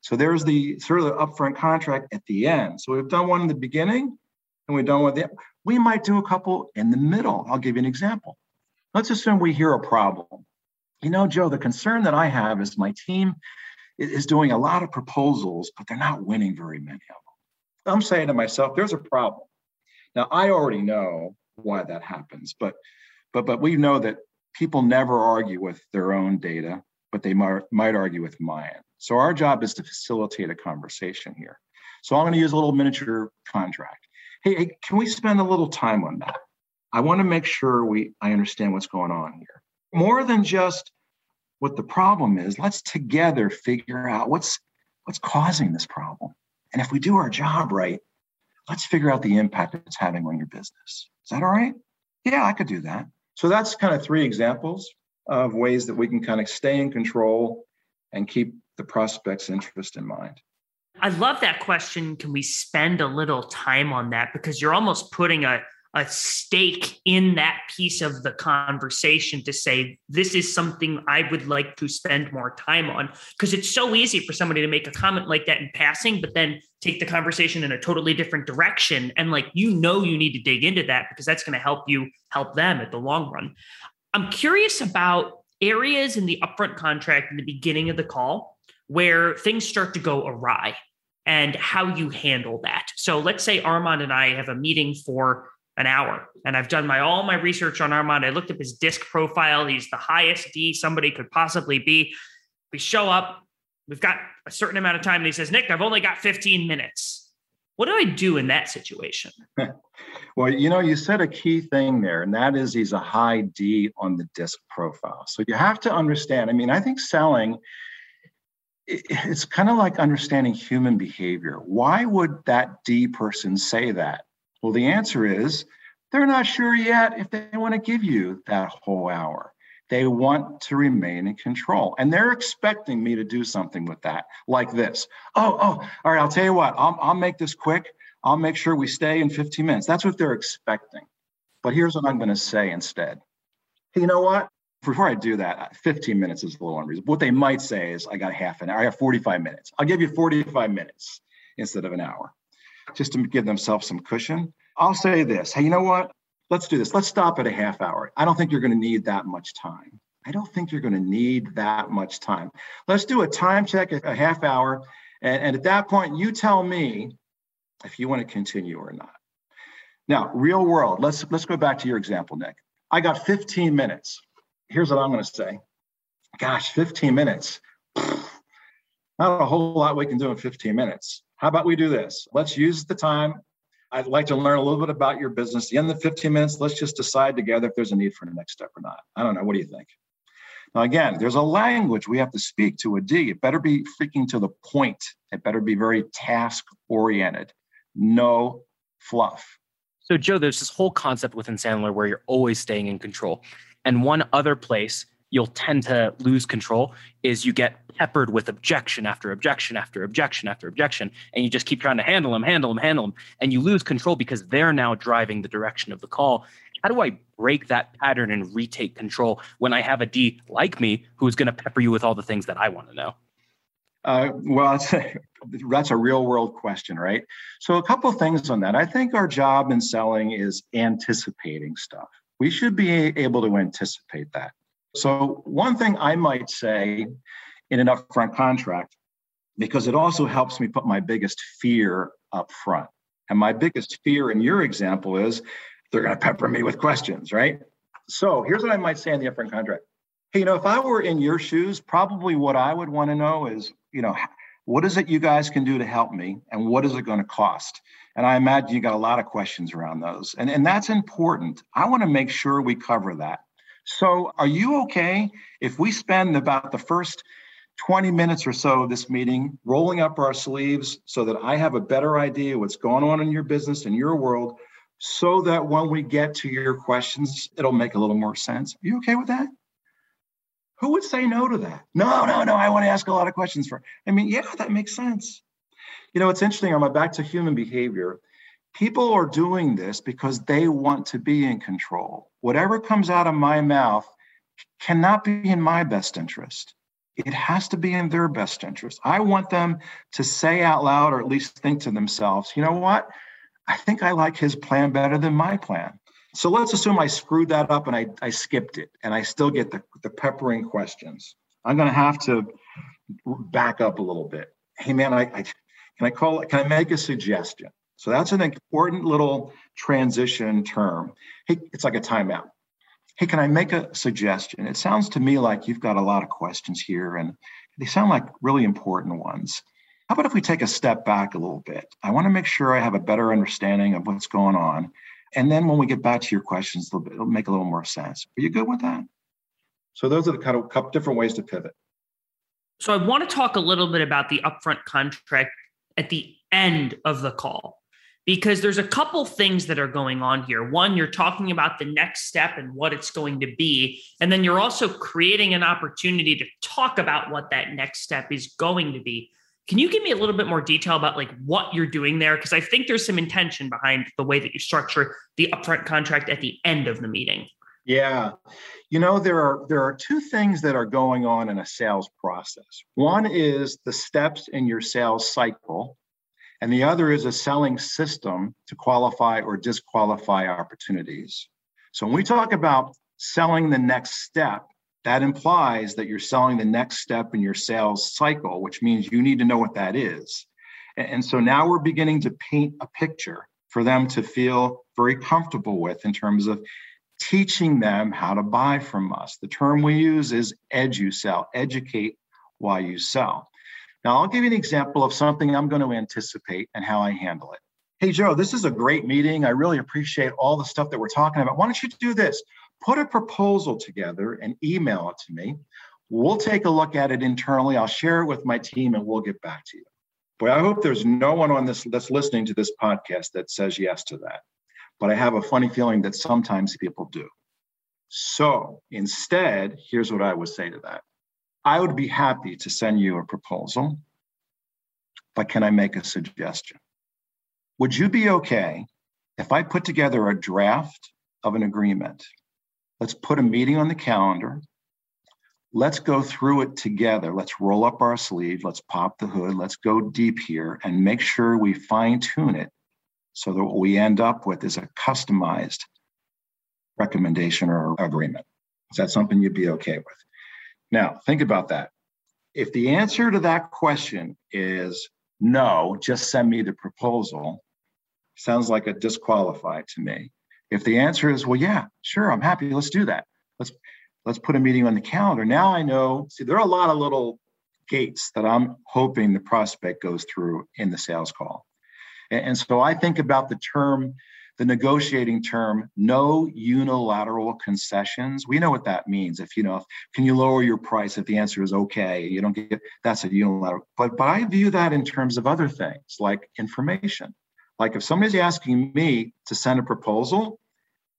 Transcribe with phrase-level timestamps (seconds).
[0.00, 2.80] So there's the sort of the upfront contract at the end.
[2.80, 4.16] So we've done one in the beginning,
[4.66, 5.28] and we've done one the
[5.62, 7.44] we might do a couple in the middle.
[7.50, 8.38] I'll give you an example.
[8.94, 10.44] Let's assume we hear a problem.
[11.00, 13.34] You know, Joe, the concern that I have is my team
[13.98, 17.16] is doing a lot of proposals, but they're not winning very many of
[17.86, 17.94] them.
[17.94, 19.46] I'm saying to myself, there's a problem.
[20.14, 22.74] Now I already know why that happens, but
[23.32, 24.18] but but we know that
[24.54, 28.80] people never argue with their own data, but they might, might argue with mine.
[28.98, 31.58] So our job is to facilitate a conversation here.
[32.02, 34.06] So I'm going to use a little miniature contract.
[34.44, 36.36] Hey, hey, can we spend a little time on that?
[36.92, 39.62] I want to make sure we I understand what's going on here.
[39.94, 40.90] More than just
[41.58, 44.58] what the problem is let's together figure out what's
[45.04, 46.32] what's causing this problem.
[46.72, 48.00] And if we do our job right
[48.68, 50.70] let's figure out the impact it's having on your business.
[50.86, 51.74] Is that all right?
[52.24, 53.06] Yeah i could do that.
[53.34, 54.88] So that's kind of three examples
[55.26, 57.64] of ways that we can kind of stay in control
[58.12, 60.40] and keep the prospect's interest in mind.
[61.00, 62.16] I love that question.
[62.16, 64.32] Can we spend a little time on that?
[64.32, 65.62] Because you're almost putting a
[65.94, 71.46] a stake in that piece of the conversation to say, this is something I would
[71.46, 73.10] like to spend more time on.
[73.36, 76.32] Because it's so easy for somebody to make a comment like that in passing, but
[76.34, 79.12] then take the conversation in a totally different direction.
[79.16, 81.84] And like, you know, you need to dig into that because that's going to help
[81.88, 83.54] you help them at the long run.
[84.14, 88.56] I'm curious about areas in the upfront contract in the beginning of the call
[88.88, 90.76] where things start to go awry
[91.24, 92.86] and how you handle that.
[92.96, 96.86] So let's say Armand and I have a meeting for an hour and I've done
[96.86, 98.24] my all my research on Armand.
[98.24, 99.66] I looked up his disc profile.
[99.66, 102.14] He's the highest D somebody could possibly be.
[102.72, 103.42] We show up,
[103.88, 106.66] we've got a certain amount of time, and he says, Nick, I've only got 15
[106.66, 107.30] minutes.
[107.76, 109.32] What do I do in that situation?
[110.36, 113.42] well, you know, you said a key thing there, and that is he's a high
[113.42, 115.24] D on the disc profile.
[115.26, 116.50] So you have to understand.
[116.50, 117.58] I mean, I think selling
[118.88, 121.60] it's kind of like understanding human behavior.
[121.64, 124.24] Why would that D person say that?
[124.62, 125.64] Well, the answer is
[126.10, 129.52] they're not sure yet if they want to give you that whole hour.
[129.90, 131.94] They want to remain in control.
[131.98, 135.06] And they're expecting me to do something with that, like this.
[135.34, 137.92] Oh, oh, all right, I'll tell you what, I'll, I'll make this quick.
[138.24, 139.86] I'll make sure we stay in 15 minutes.
[139.86, 141.02] That's what they're expecting.
[141.62, 143.20] But here's what I'm going to say instead.
[143.94, 144.48] You know what?
[144.82, 147.12] before I do that, 15 minutes is a little unreasonable.
[147.12, 149.72] What they might say is, I got half an hour, I have 45 minutes.
[149.78, 151.20] I'll give you 45 minutes
[151.56, 152.32] instead of an hour,
[152.94, 154.52] just to give themselves some cushion.
[154.76, 156.12] I'll say this hey, you know what?
[156.50, 156.92] Let's do this.
[156.92, 158.12] Let's stop at a half hour.
[158.16, 160.00] I don't think you're going to need that much time.
[160.26, 162.50] I don't think you're going to need that much time.
[162.86, 164.82] Let's do a time check at a half hour.
[165.22, 167.16] And, and at that point, you tell me
[167.84, 169.12] if you want to continue or not.
[170.08, 172.56] Now, real world, let's let's go back to your example, Nick.
[172.90, 174.20] I got 15 minutes
[174.72, 175.58] here's what I'm going to say.
[176.38, 177.60] Gosh, 15 minutes.
[177.96, 181.22] Not a whole lot we can do in 15 minutes.
[181.42, 182.28] How about we do this?
[182.32, 183.34] Let's use the time.
[183.90, 185.72] I'd like to learn a little bit about your business.
[185.72, 188.52] In the 15 minutes, let's just decide together if there's a need for the next
[188.52, 189.00] step or not.
[189.16, 189.42] I don't know.
[189.42, 189.88] What do you think?
[190.72, 193.30] Now, again, there's a language we have to speak to a D.
[193.30, 195.02] It better be freaking to the point.
[195.32, 197.52] It better be very task oriented.
[197.96, 198.62] No
[199.00, 199.44] fluff.
[199.98, 203.42] So, Joe, there's this whole concept within Sandler where you're always staying in control.
[203.84, 209.06] And one other place you'll tend to lose control is you get peppered with objection
[209.06, 212.72] after objection after objection after objection, and you just keep trying to handle them, handle
[212.72, 216.06] them, handle them, and you lose control because they're now driving the direction of the
[216.06, 216.44] call.
[216.82, 220.80] How do I break that pattern and retake control when I have a D like
[220.80, 223.14] me who's going to pepper you with all the things that I want to know?
[224.04, 224.78] Uh, well,
[225.70, 227.24] that's a real world question, right?
[227.60, 228.74] So, a couple things on that.
[228.74, 232.08] I think our job in selling is anticipating stuff
[232.42, 234.50] we should be able to anticipate that.
[234.94, 237.06] So, one thing I might say
[237.70, 238.96] in an upfront contract,
[239.56, 242.88] because it also helps me put my biggest fear up front.
[243.30, 245.42] And my biggest fear in your example is
[245.90, 247.60] they're going to pepper me with questions, right?
[248.08, 249.84] So, here's what I might say in the upfront contract.
[250.32, 253.14] Hey, you know, if I were in your shoes, probably what I would want to
[253.14, 254.14] know is, you know,
[254.64, 257.18] what is it you guys can do to help me and what is it going
[257.18, 257.80] to cost?
[258.14, 260.34] And I imagine you got a lot of questions around those.
[260.38, 261.62] And, and that's important.
[261.74, 263.40] I want to make sure we cover that.
[263.84, 267.22] So, are you okay if we spend about the first
[267.86, 271.74] 20 minutes or so of this meeting rolling up our sleeves so that I have
[271.74, 274.58] a better idea what's going on in your business and your world
[274.98, 278.74] so that when we get to your questions, it'll make a little more sense?
[278.74, 279.48] Are you okay with that?
[280.78, 281.84] Who would say no to that?
[281.94, 282.54] No, no, no.
[282.54, 283.82] I want to ask a lot of questions for.
[284.06, 285.42] I mean, yeah, that makes sense.
[286.14, 286.72] You know, it's interesting.
[286.72, 288.20] I'm back to human behavior.
[288.74, 292.30] People are doing this because they want to be in control.
[292.40, 294.08] Whatever comes out of my mouth
[294.80, 296.74] cannot be in my best interest.
[297.16, 298.98] It has to be in their best interest.
[299.04, 299.78] I want them
[300.12, 303.08] to say out loud or at least think to themselves, you know what?
[303.68, 305.98] I think I like his plan better than my plan.
[306.34, 309.50] So let's assume I screwed that up and I, I skipped it and I still
[309.50, 311.36] get the, the peppering questions.
[311.64, 312.46] I'm going to have to
[313.26, 314.48] back up a little bit.
[314.78, 317.68] Hey, man, I, I can I call it, can I make a suggestion?
[318.02, 321.12] So that's an important little transition term.
[321.46, 322.48] Hey, it's like a timeout.
[323.16, 324.66] Hey, can I make a suggestion?
[324.66, 327.34] It sounds to me like you've got a lot of questions here and
[327.78, 329.62] they sound like really important ones.
[330.08, 331.86] How about if we take a step back a little bit?
[332.02, 334.90] I want to make sure I have a better understanding of what's going on.
[335.36, 337.84] And then when we get back to your questions, it'll, it'll make a little more
[337.84, 338.26] sense.
[338.36, 339.04] Are you good with that?
[339.94, 341.76] So those are the kind of couple different ways to pivot.
[342.80, 345.52] So I want to talk a little bit about the upfront contract
[345.96, 347.78] at the end of the call
[348.24, 350.68] because there's a couple things that are going on here.
[350.68, 354.02] One, you're talking about the next step and what it's going to be.
[354.20, 358.54] And then you're also creating an opportunity to talk about what that next step is
[358.58, 359.30] going to be.
[359.68, 362.36] Can you give me a little bit more detail about like what you're doing there?
[362.36, 366.28] Because I think there's some intention behind the way that you structure the upfront contract
[366.28, 367.46] at the end of the meeting.
[367.84, 368.32] Yeah.
[368.90, 372.08] You know, there are there are two things that are going on in a sales
[372.18, 372.82] process.
[372.94, 375.96] One is the steps in your sales cycle,
[376.62, 381.48] and the other is a selling system to qualify or disqualify opportunities.
[381.90, 384.68] So when we talk about selling the next step,
[385.02, 389.22] that implies that you're selling the next step in your sales cycle, which means you
[389.22, 390.46] need to know what that is.
[390.96, 395.80] And so now we're beginning to paint a picture for them to feel very comfortable
[395.80, 396.64] with in terms of
[397.18, 399.36] teaching them how to buy from us.
[399.42, 402.18] The term we use is edu-sell, educate
[402.58, 403.48] while you sell.
[404.04, 407.12] Now, I'll give you an example of something I'm going to anticipate and how I
[407.12, 407.60] handle it.
[408.00, 409.44] Hey, Joe, this is a great meeting.
[409.44, 411.56] I really appreciate all the stuff that we're talking about.
[411.56, 412.42] Why don't you do this?
[412.84, 415.56] Put a proposal together and email it to me.
[416.10, 417.76] We'll take a look at it internally.
[417.76, 419.84] I'll share it with my team and we'll get back to you.
[420.40, 423.78] Boy, I hope there's no one on this that's listening to this podcast that says
[423.78, 424.40] yes to that.
[424.98, 427.28] But I have a funny feeling that sometimes people do.
[428.08, 431.02] So instead, here's what I would say to that
[431.64, 433.98] I would be happy to send you a proposal,
[435.34, 436.78] but can I make a suggestion?
[437.78, 438.86] Would you be okay
[439.38, 441.12] if I put together a draft
[441.44, 442.24] of an agreement?
[443.00, 444.60] Let's put a meeting on the calendar.
[445.72, 447.32] Let's go through it together.
[447.32, 448.62] Let's roll up our sleeve.
[448.64, 449.54] Let's pop the hood.
[449.54, 452.70] Let's go deep here and make sure we fine tune it
[453.32, 455.80] so that what we end up with is a customized
[456.98, 458.44] recommendation or agreement.
[458.90, 460.06] Is that something you'd be okay with?
[460.92, 461.90] Now, think about that.
[462.54, 465.08] If the answer to that question is
[465.40, 467.64] no, just send me the proposal,
[468.36, 470.30] sounds like a disqualified to me.
[470.70, 473.24] If the answer is, well, yeah, sure, I'm happy, let's do that.
[473.58, 473.72] Let's
[474.24, 475.44] let's put a meeting on the calendar.
[475.44, 477.40] Now I know, see, there are a lot of little
[477.88, 481.66] gates that I'm hoping the prospect goes through in the sales call.
[482.30, 484.14] And, and so I think about the term
[484.58, 488.46] the negotiating term no unilateral concessions.
[488.46, 489.40] We know what that means.
[489.40, 492.26] If you know can you lower your price if the answer is okay?
[492.26, 495.68] You don't get that's a unilateral but but i view that in terms of other
[495.68, 497.34] things like information.
[497.78, 500.58] Like if somebody's asking me to send a proposal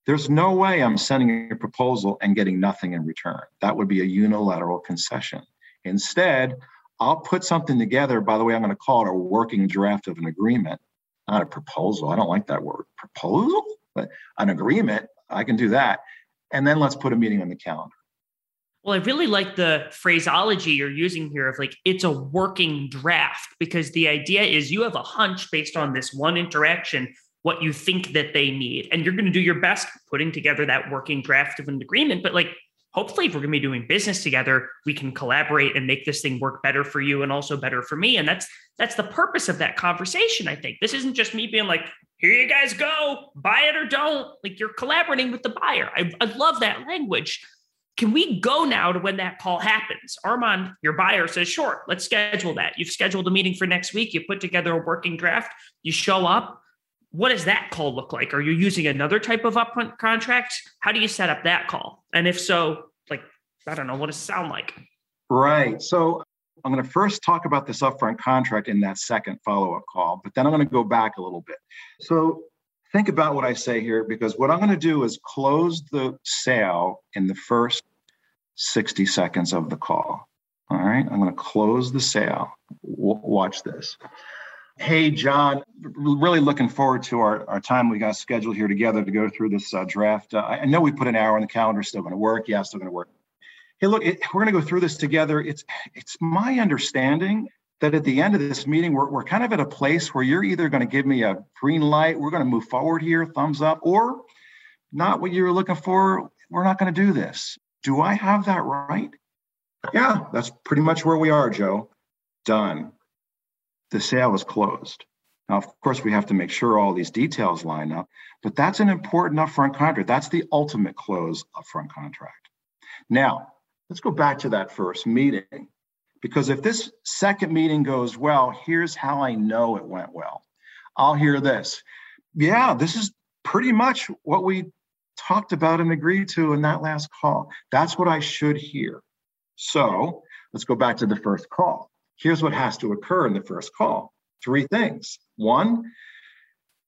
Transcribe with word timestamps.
there's 0.06 0.28
no 0.28 0.52
way 0.52 0.82
i'm 0.82 0.98
sending 0.98 1.50
a 1.50 1.56
proposal 1.56 2.18
and 2.20 2.36
getting 2.36 2.60
nothing 2.60 2.92
in 2.92 3.04
return. 3.04 3.40
That 3.62 3.76
would 3.76 3.88
be 3.88 4.00
a 4.00 4.04
unilateral 4.04 4.78
concession. 4.78 5.42
Instead 5.84 6.54
i'll 7.00 7.16
put 7.16 7.42
something 7.42 7.78
together. 7.78 8.20
By 8.20 8.38
the 8.38 8.44
way 8.44 8.54
i'm 8.54 8.62
going 8.62 8.70
to 8.70 8.76
call 8.76 9.06
it 9.06 9.10
a 9.10 9.12
working 9.12 9.66
draft 9.66 10.06
of 10.06 10.18
an 10.18 10.26
agreement 10.26 10.80
not 11.28 11.42
a 11.42 11.46
proposal. 11.46 12.10
I 12.10 12.16
don't 12.16 12.28
like 12.28 12.46
that 12.48 12.62
word 12.62 12.84
proposal, 12.96 13.64
but 13.94 14.08
an 14.38 14.50
agreement. 14.50 15.06
I 15.30 15.44
can 15.44 15.56
do 15.56 15.70
that. 15.70 16.00
And 16.52 16.66
then 16.66 16.78
let's 16.78 16.94
put 16.94 17.12
a 17.12 17.16
meeting 17.16 17.42
on 17.42 17.48
the 17.48 17.56
calendar. 17.56 17.94
Well, 18.84 18.94
I 18.94 19.02
really 19.02 19.26
like 19.26 19.56
the 19.56 19.86
phraseology 19.90 20.72
you're 20.72 20.90
using 20.90 21.30
here 21.30 21.48
of 21.48 21.58
like 21.58 21.74
it's 21.86 22.04
a 22.04 22.10
working 22.10 22.90
draft 22.90 23.48
because 23.58 23.92
the 23.92 24.08
idea 24.08 24.42
is 24.42 24.70
you 24.70 24.82
have 24.82 24.94
a 24.94 25.02
hunch 25.02 25.50
based 25.50 25.74
on 25.74 25.94
this 25.94 26.12
one 26.12 26.36
interaction 26.36 27.14
what 27.44 27.62
you 27.62 27.72
think 27.72 28.12
that 28.12 28.32
they 28.34 28.50
need 28.50 28.88
and 28.92 29.04
you're 29.04 29.14
going 29.14 29.24
to 29.24 29.30
do 29.30 29.40
your 29.40 29.60
best 29.60 29.88
putting 30.10 30.32
together 30.32 30.66
that 30.66 30.90
working 30.90 31.22
draft 31.22 31.60
of 31.60 31.68
an 31.68 31.80
agreement 31.80 32.22
but 32.22 32.34
like 32.34 32.48
hopefully 32.94 33.26
if 33.26 33.34
we're 33.34 33.40
going 33.40 33.50
to 33.50 33.58
be 33.58 33.60
doing 33.60 33.86
business 33.88 34.22
together 34.22 34.68
we 34.86 34.94
can 34.94 35.12
collaborate 35.12 35.76
and 35.76 35.86
make 35.86 36.04
this 36.04 36.20
thing 36.20 36.38
work 36.40 36.62
better 36.62 36.84
for 36.84 37.00
you 37.00 37.22
and 37.22 37.32
also 37.32 37.56
better 37.56 37.82
for 37.82 37.96
me. 37.96 38.16
And 38.16 38.26
that's 38.26 38.46
that's 38.78 38.94
the 38.94 39.04
purpose 39.04 39.48
of 39.48 39.58
that 39.58 39.76
conversation 39.76 40.48
i 40.48 40.56
think. 40.56 40.78
This 40.80 40.94
isn't 40.94 41.14
just 41.14 41.34
me 41.34 41.46
being 41.46 41.66
like 41.66 41.86
here 42.18 42.32
you 42.32 42.48
guys 42.48 42.72
go 42.72 43.32
buy 43.34 43.68
it 43.68 43.76
or 43.76 43.86
don't. 43.86 44.28
Like 44.42 44.58
you're 44.58 44.72
collaborating 44.72 45.30
with 45.30 45.42
the 45.42 45.50
buyer. 45.50 45.90
I, 45.94 46.10
I 46.20 46.24
love 46.24 46.60
that 46.60 46.86
language. 46.86 47.44
Can 47.96 48.12
we 48.12 48.40
go 48.40 48.64
now 48.64 48.92
to 48.92 48.98
when 48.98 49.18
that 49.18 49.38
call 49.38 49.58
happens? 49.58 50.16
Armand 50.24 50.72
your 50.82 50.94
buyer 50.94 51.26
says 51.28 51.48
sure 51.48 51.82
let's 51.86 52.04
schedule 52.04 52.54
that. 52.54 52.74
You've 52.78 52.88
scheduled 52.88 53.26
a 53.28 53.30
meeting 53.30 53.54
for 53.54 53.66
next 53.66 53.94
week. 53.94 54.14
You 54.14 54.22
put 54.26 54.40
together 54.40 54.72
a 54.72 54.84
working 54.84 55.16
draft. 55.16 55.52
You 55.82 55.92
show 55.92 56.26
up 56.26 56.60
what 57.14 57.28
does 57.28 57.44
that 57.44 57.70
call 57.70 57.94
look 57.94 58.12
like? 58.12 58.34
Are 58.34 58.40
you 58.40 58.50
using 58.50 58.88
another 58.88 59.20
type 59.20 59.44
of 59.44 59.54
upfront 59.54 59.98
contract? 59.98 60.52
How 60.80 60.90
do 60.90 60.98
you 60.98 61.06
set 61.06 61.30
up 61.30 61.44
that 61.44 61.68
call? 61.68 62.04
And 62.12 62.26
if 62.26 62.40
so, 62.40 62.86
like, 63.08 63.22
I 63.68 63.76
don't 63.76 63.86
know, 63.86 63.94
what 63.94 64.06
does 64.06 64.16
it 64.16 64.24
sound 64.24 64.50
like? 64.50 64.74
Right. 65.30 65.80
So 65.80 66.24
I'm 66.64 66.72
going 66.72 66.82
to 66.82 66.90
first 66.90 67.22
talk 67.22 67.44
about 67.44 67.68
this 67.68 67.82
upfront 67.82 68.18
contract 68.18 68.66
in 68.66 68.80
that 68.80 68.98
second 68.98 69.38
follow 69.44 69.76
up 69.76 69.84
call, 69.92 70.20
but 70.24 70.34
then 70.34 70.44
I'm 70.44 70.50
going 70.50 70.66
to 70.66 70.72
go 70.72 70.82
back 70.82 71.12
a 71.16 71.22
little 71.22 71.42
bit. 71.46 71.58
So 72.00 72.42
think 72.92 73.08
about 73.08 73.36
what 73.36 73.44
I 73.44 73.52
say 73.52 73.80
here 73.80 74.02
because 74.02 74.36
what 74.36 74.50
I'm 74.50 74.58
going 74.58 74.70
to 74.70 74.76
do 74.76 75.04
is 75.04 75.20
close 75.24 75.84
the 75.92 76.18
sale 76.24 77.04
in 77.14 77.28
the 77.28 77.36
first 77.36 77.84
60 78.56 79.06
seconds 79.06 79.52
of 79.52 79.70
the 79.70 79.76
call. 79.76 80.28
All 80.68 80.78
right. 80.78 81.06
I'm 81.08 81.20
going 81.20 81.30
to 81.30 81.36
close 81.36 81.92
the 81.92 82.00
sale. 82.00 82.50
W- 82.82 83.20
watch 83.22 83.62
this. 83.62 83.96
Hey, 84.76 85.12
John, 85.12 85.62
really 85.80 86.40
looking 86.40 86.68
forward 86.68 87.04
to 87.04 87.20
our, 87.20 87.48
our 87.48 87.60
time 87.60 87.88
we 87.88 87.98
got 87.98 88.16
scheduled 88.16 88.56
here 88.56 88.66
together 88.66 89.04
to 89.04 89.10
go 89.10 89.28
through 89.28 89.50
this 89.50 89.72
uh, 89.72 89.84
draft. 89.86 90.34
Uh, 90.34 90.40
I 90.40 90.64
know 90.64 90.80
we 90.80 90.90
put 90.90 91.06
an 91.06 91.14
hour 91.14 91.36
on 91.36 91.42
the 91.42 91.46
calendar, 91.46 91.82
still 91.84 92.02
going 92.02 92.12
to 92.12 92.18
work. 92.18 92.48
Yeah, 92.48 92.62
still 92.62 92.80
going 92.80 92.88
to 92.88 92.92
work. 92.92 93.08
Hey, 93.78 93.86
look, 93.86 94.04
it, 94.04 94.18
we're 94.34 94.42
going 94.44 94.52
to 94.52 94.60
go 94.60 94.66
through 94.66 94.80
this 94.80 94.96
together. 94.96 95.40
It's 95.40 95.64
it's 95.94 96.16
my 96.20 96.58
understanding 96.58 97.48
that 97.80 97.94
at 97.94 98.02
the 98.02 98.20
end 98.20 98.34
of 98.34 98.40
this 98.40 98.66
meeting, 98.66 98.94
we're, 98.94 99.08
we're 99.08 99.22
kind 99.22 99.44
of 99.44 99.52
at 99.52 99.60
a 99.60 99.66
place 99.66 100.12
where 100.12 100.24
you're 100.24 100.42
either 100.42 100.68
going 100.68 100.80
to 100.80 100.88
give 100.88 101.06
me 101.06 101.22
a 101.22 101.44
green 101.60 101.82
light, 101.82 102.18
we're 102.18 102.30
going 102.30 102.42
to 102.42 102.48
move 102.48 102.64
forward 102.64 103.00
here, 103.00 103.26
thumbs 103.26 103.62
up, 103.62 103.78
or 103.82 104.22
not 104.92 105.20
what 105.20 105.32
you 105.32 105.44
were 105.44 105.52
looking 105.52 105.76
for, 105.76 106.30
we're 106.50 106.64
not 106.64 106.78
going 106.78 106.92
to 106.92 107.00
do 107.00 107.12
this. 107.12 107.58
Do 107.82 108.00
I 108.00 108.14
have 108.14 108.46
that 108.46 108.62
right? 108.62 109.10
Yeah, 109.92 110.24
that's 110.32 110.50
pretty 110.64 110.82
much 110.82 111.04
where 111.04 111.16
we 111.16 111.30
are, 111.30 111.50
Joe. 111.50 111.90
Done 112.44 112.93
the 113.90 114.00
sale 114.00 114.34
is 114.34 114.44
closed. 114.44 115.04
Now, 115.48 115.56
of 115.56 115.66
course, 115.80 116.02
we 116.02 116.12
have 116.12 116.26
to 116.26 116.34
make 116.34 116.50
sure 116.50 116.78
all 116.78 116.94
these 116.94 117.10
details 117.10 117.64
line 117.64 117.92
up, 117.92 118.08
but 118.42 118.56
that's 118.56 118.80
an 118.80 118.88
important 118.88 119.40
upfront 119.40 119.76
contract. 119.76 120.08
That's 120.08 120.28
the 120.28 120.44
ultimate 120.50 120.96
close 120.96 121.44
upfront 121.54 121.90
contract. 121.90 122.48
Now, 123.10 123.48
let's 123.90 124.00
go 124.00 124.10
back 124.10 124.38
to 124.40 124.50
that 124.50 124.72
first 124.72 125.06
meeting, 125.06 125.68
because 126.22 126.48
if 126.48 126.62
this 126.62 126.90
second 127.04 127.52
meeting 127.52 127.82
goes 127.82 128.16
well, 128.16 128.58
here's 128.64 128.94
how 128.94 129.22
I 129.22 129.34
know 129.34 129.76
it 129.76 129.84
went 129.84 130.14
well. 130.14 130.42
I'll 130.96 131.14
hear 131.14 131.40
this. 131.40 131.82
Yeah, 132.34 132.74
this 132.74 132.96
is 132.96 133.12
pretty 133.42 133.72
much 133.72 134.10
what 134.22 134.44
we 134.44 134.64
talked 135.18 135.52
about 135.52 135.80
and 135.80 135.92
agreed 135.92 136.28
to 136.30 136.54
in 136.54 136.62
that 136.62 136.82
last 136.82 137.08
call. 137.20 137.50
That's 137.70 137.98
what 137.98 138.08
I 138.08 138.20
should 138.20 138.56
hear. 138.56 139.02
So 139.56 140.22
let's 140.52 140.64
go 140.64 140.74
back 140.74 140.96
to 140.98 141.06
the 141.06 141.16
first 141.16 141.50
call 141.50 141.90
here's 142.16 142.42
what 142.42 142.52
has 142.52 142.76
to 142.78 142.92
occur 142.92 143.26
in 143.26 143.34
the 143.34 143.42
first 143.42 143.74
call 143.76 144.12
three 144.42 144.66
things. 144.70 145.18
One, 145.36 145.90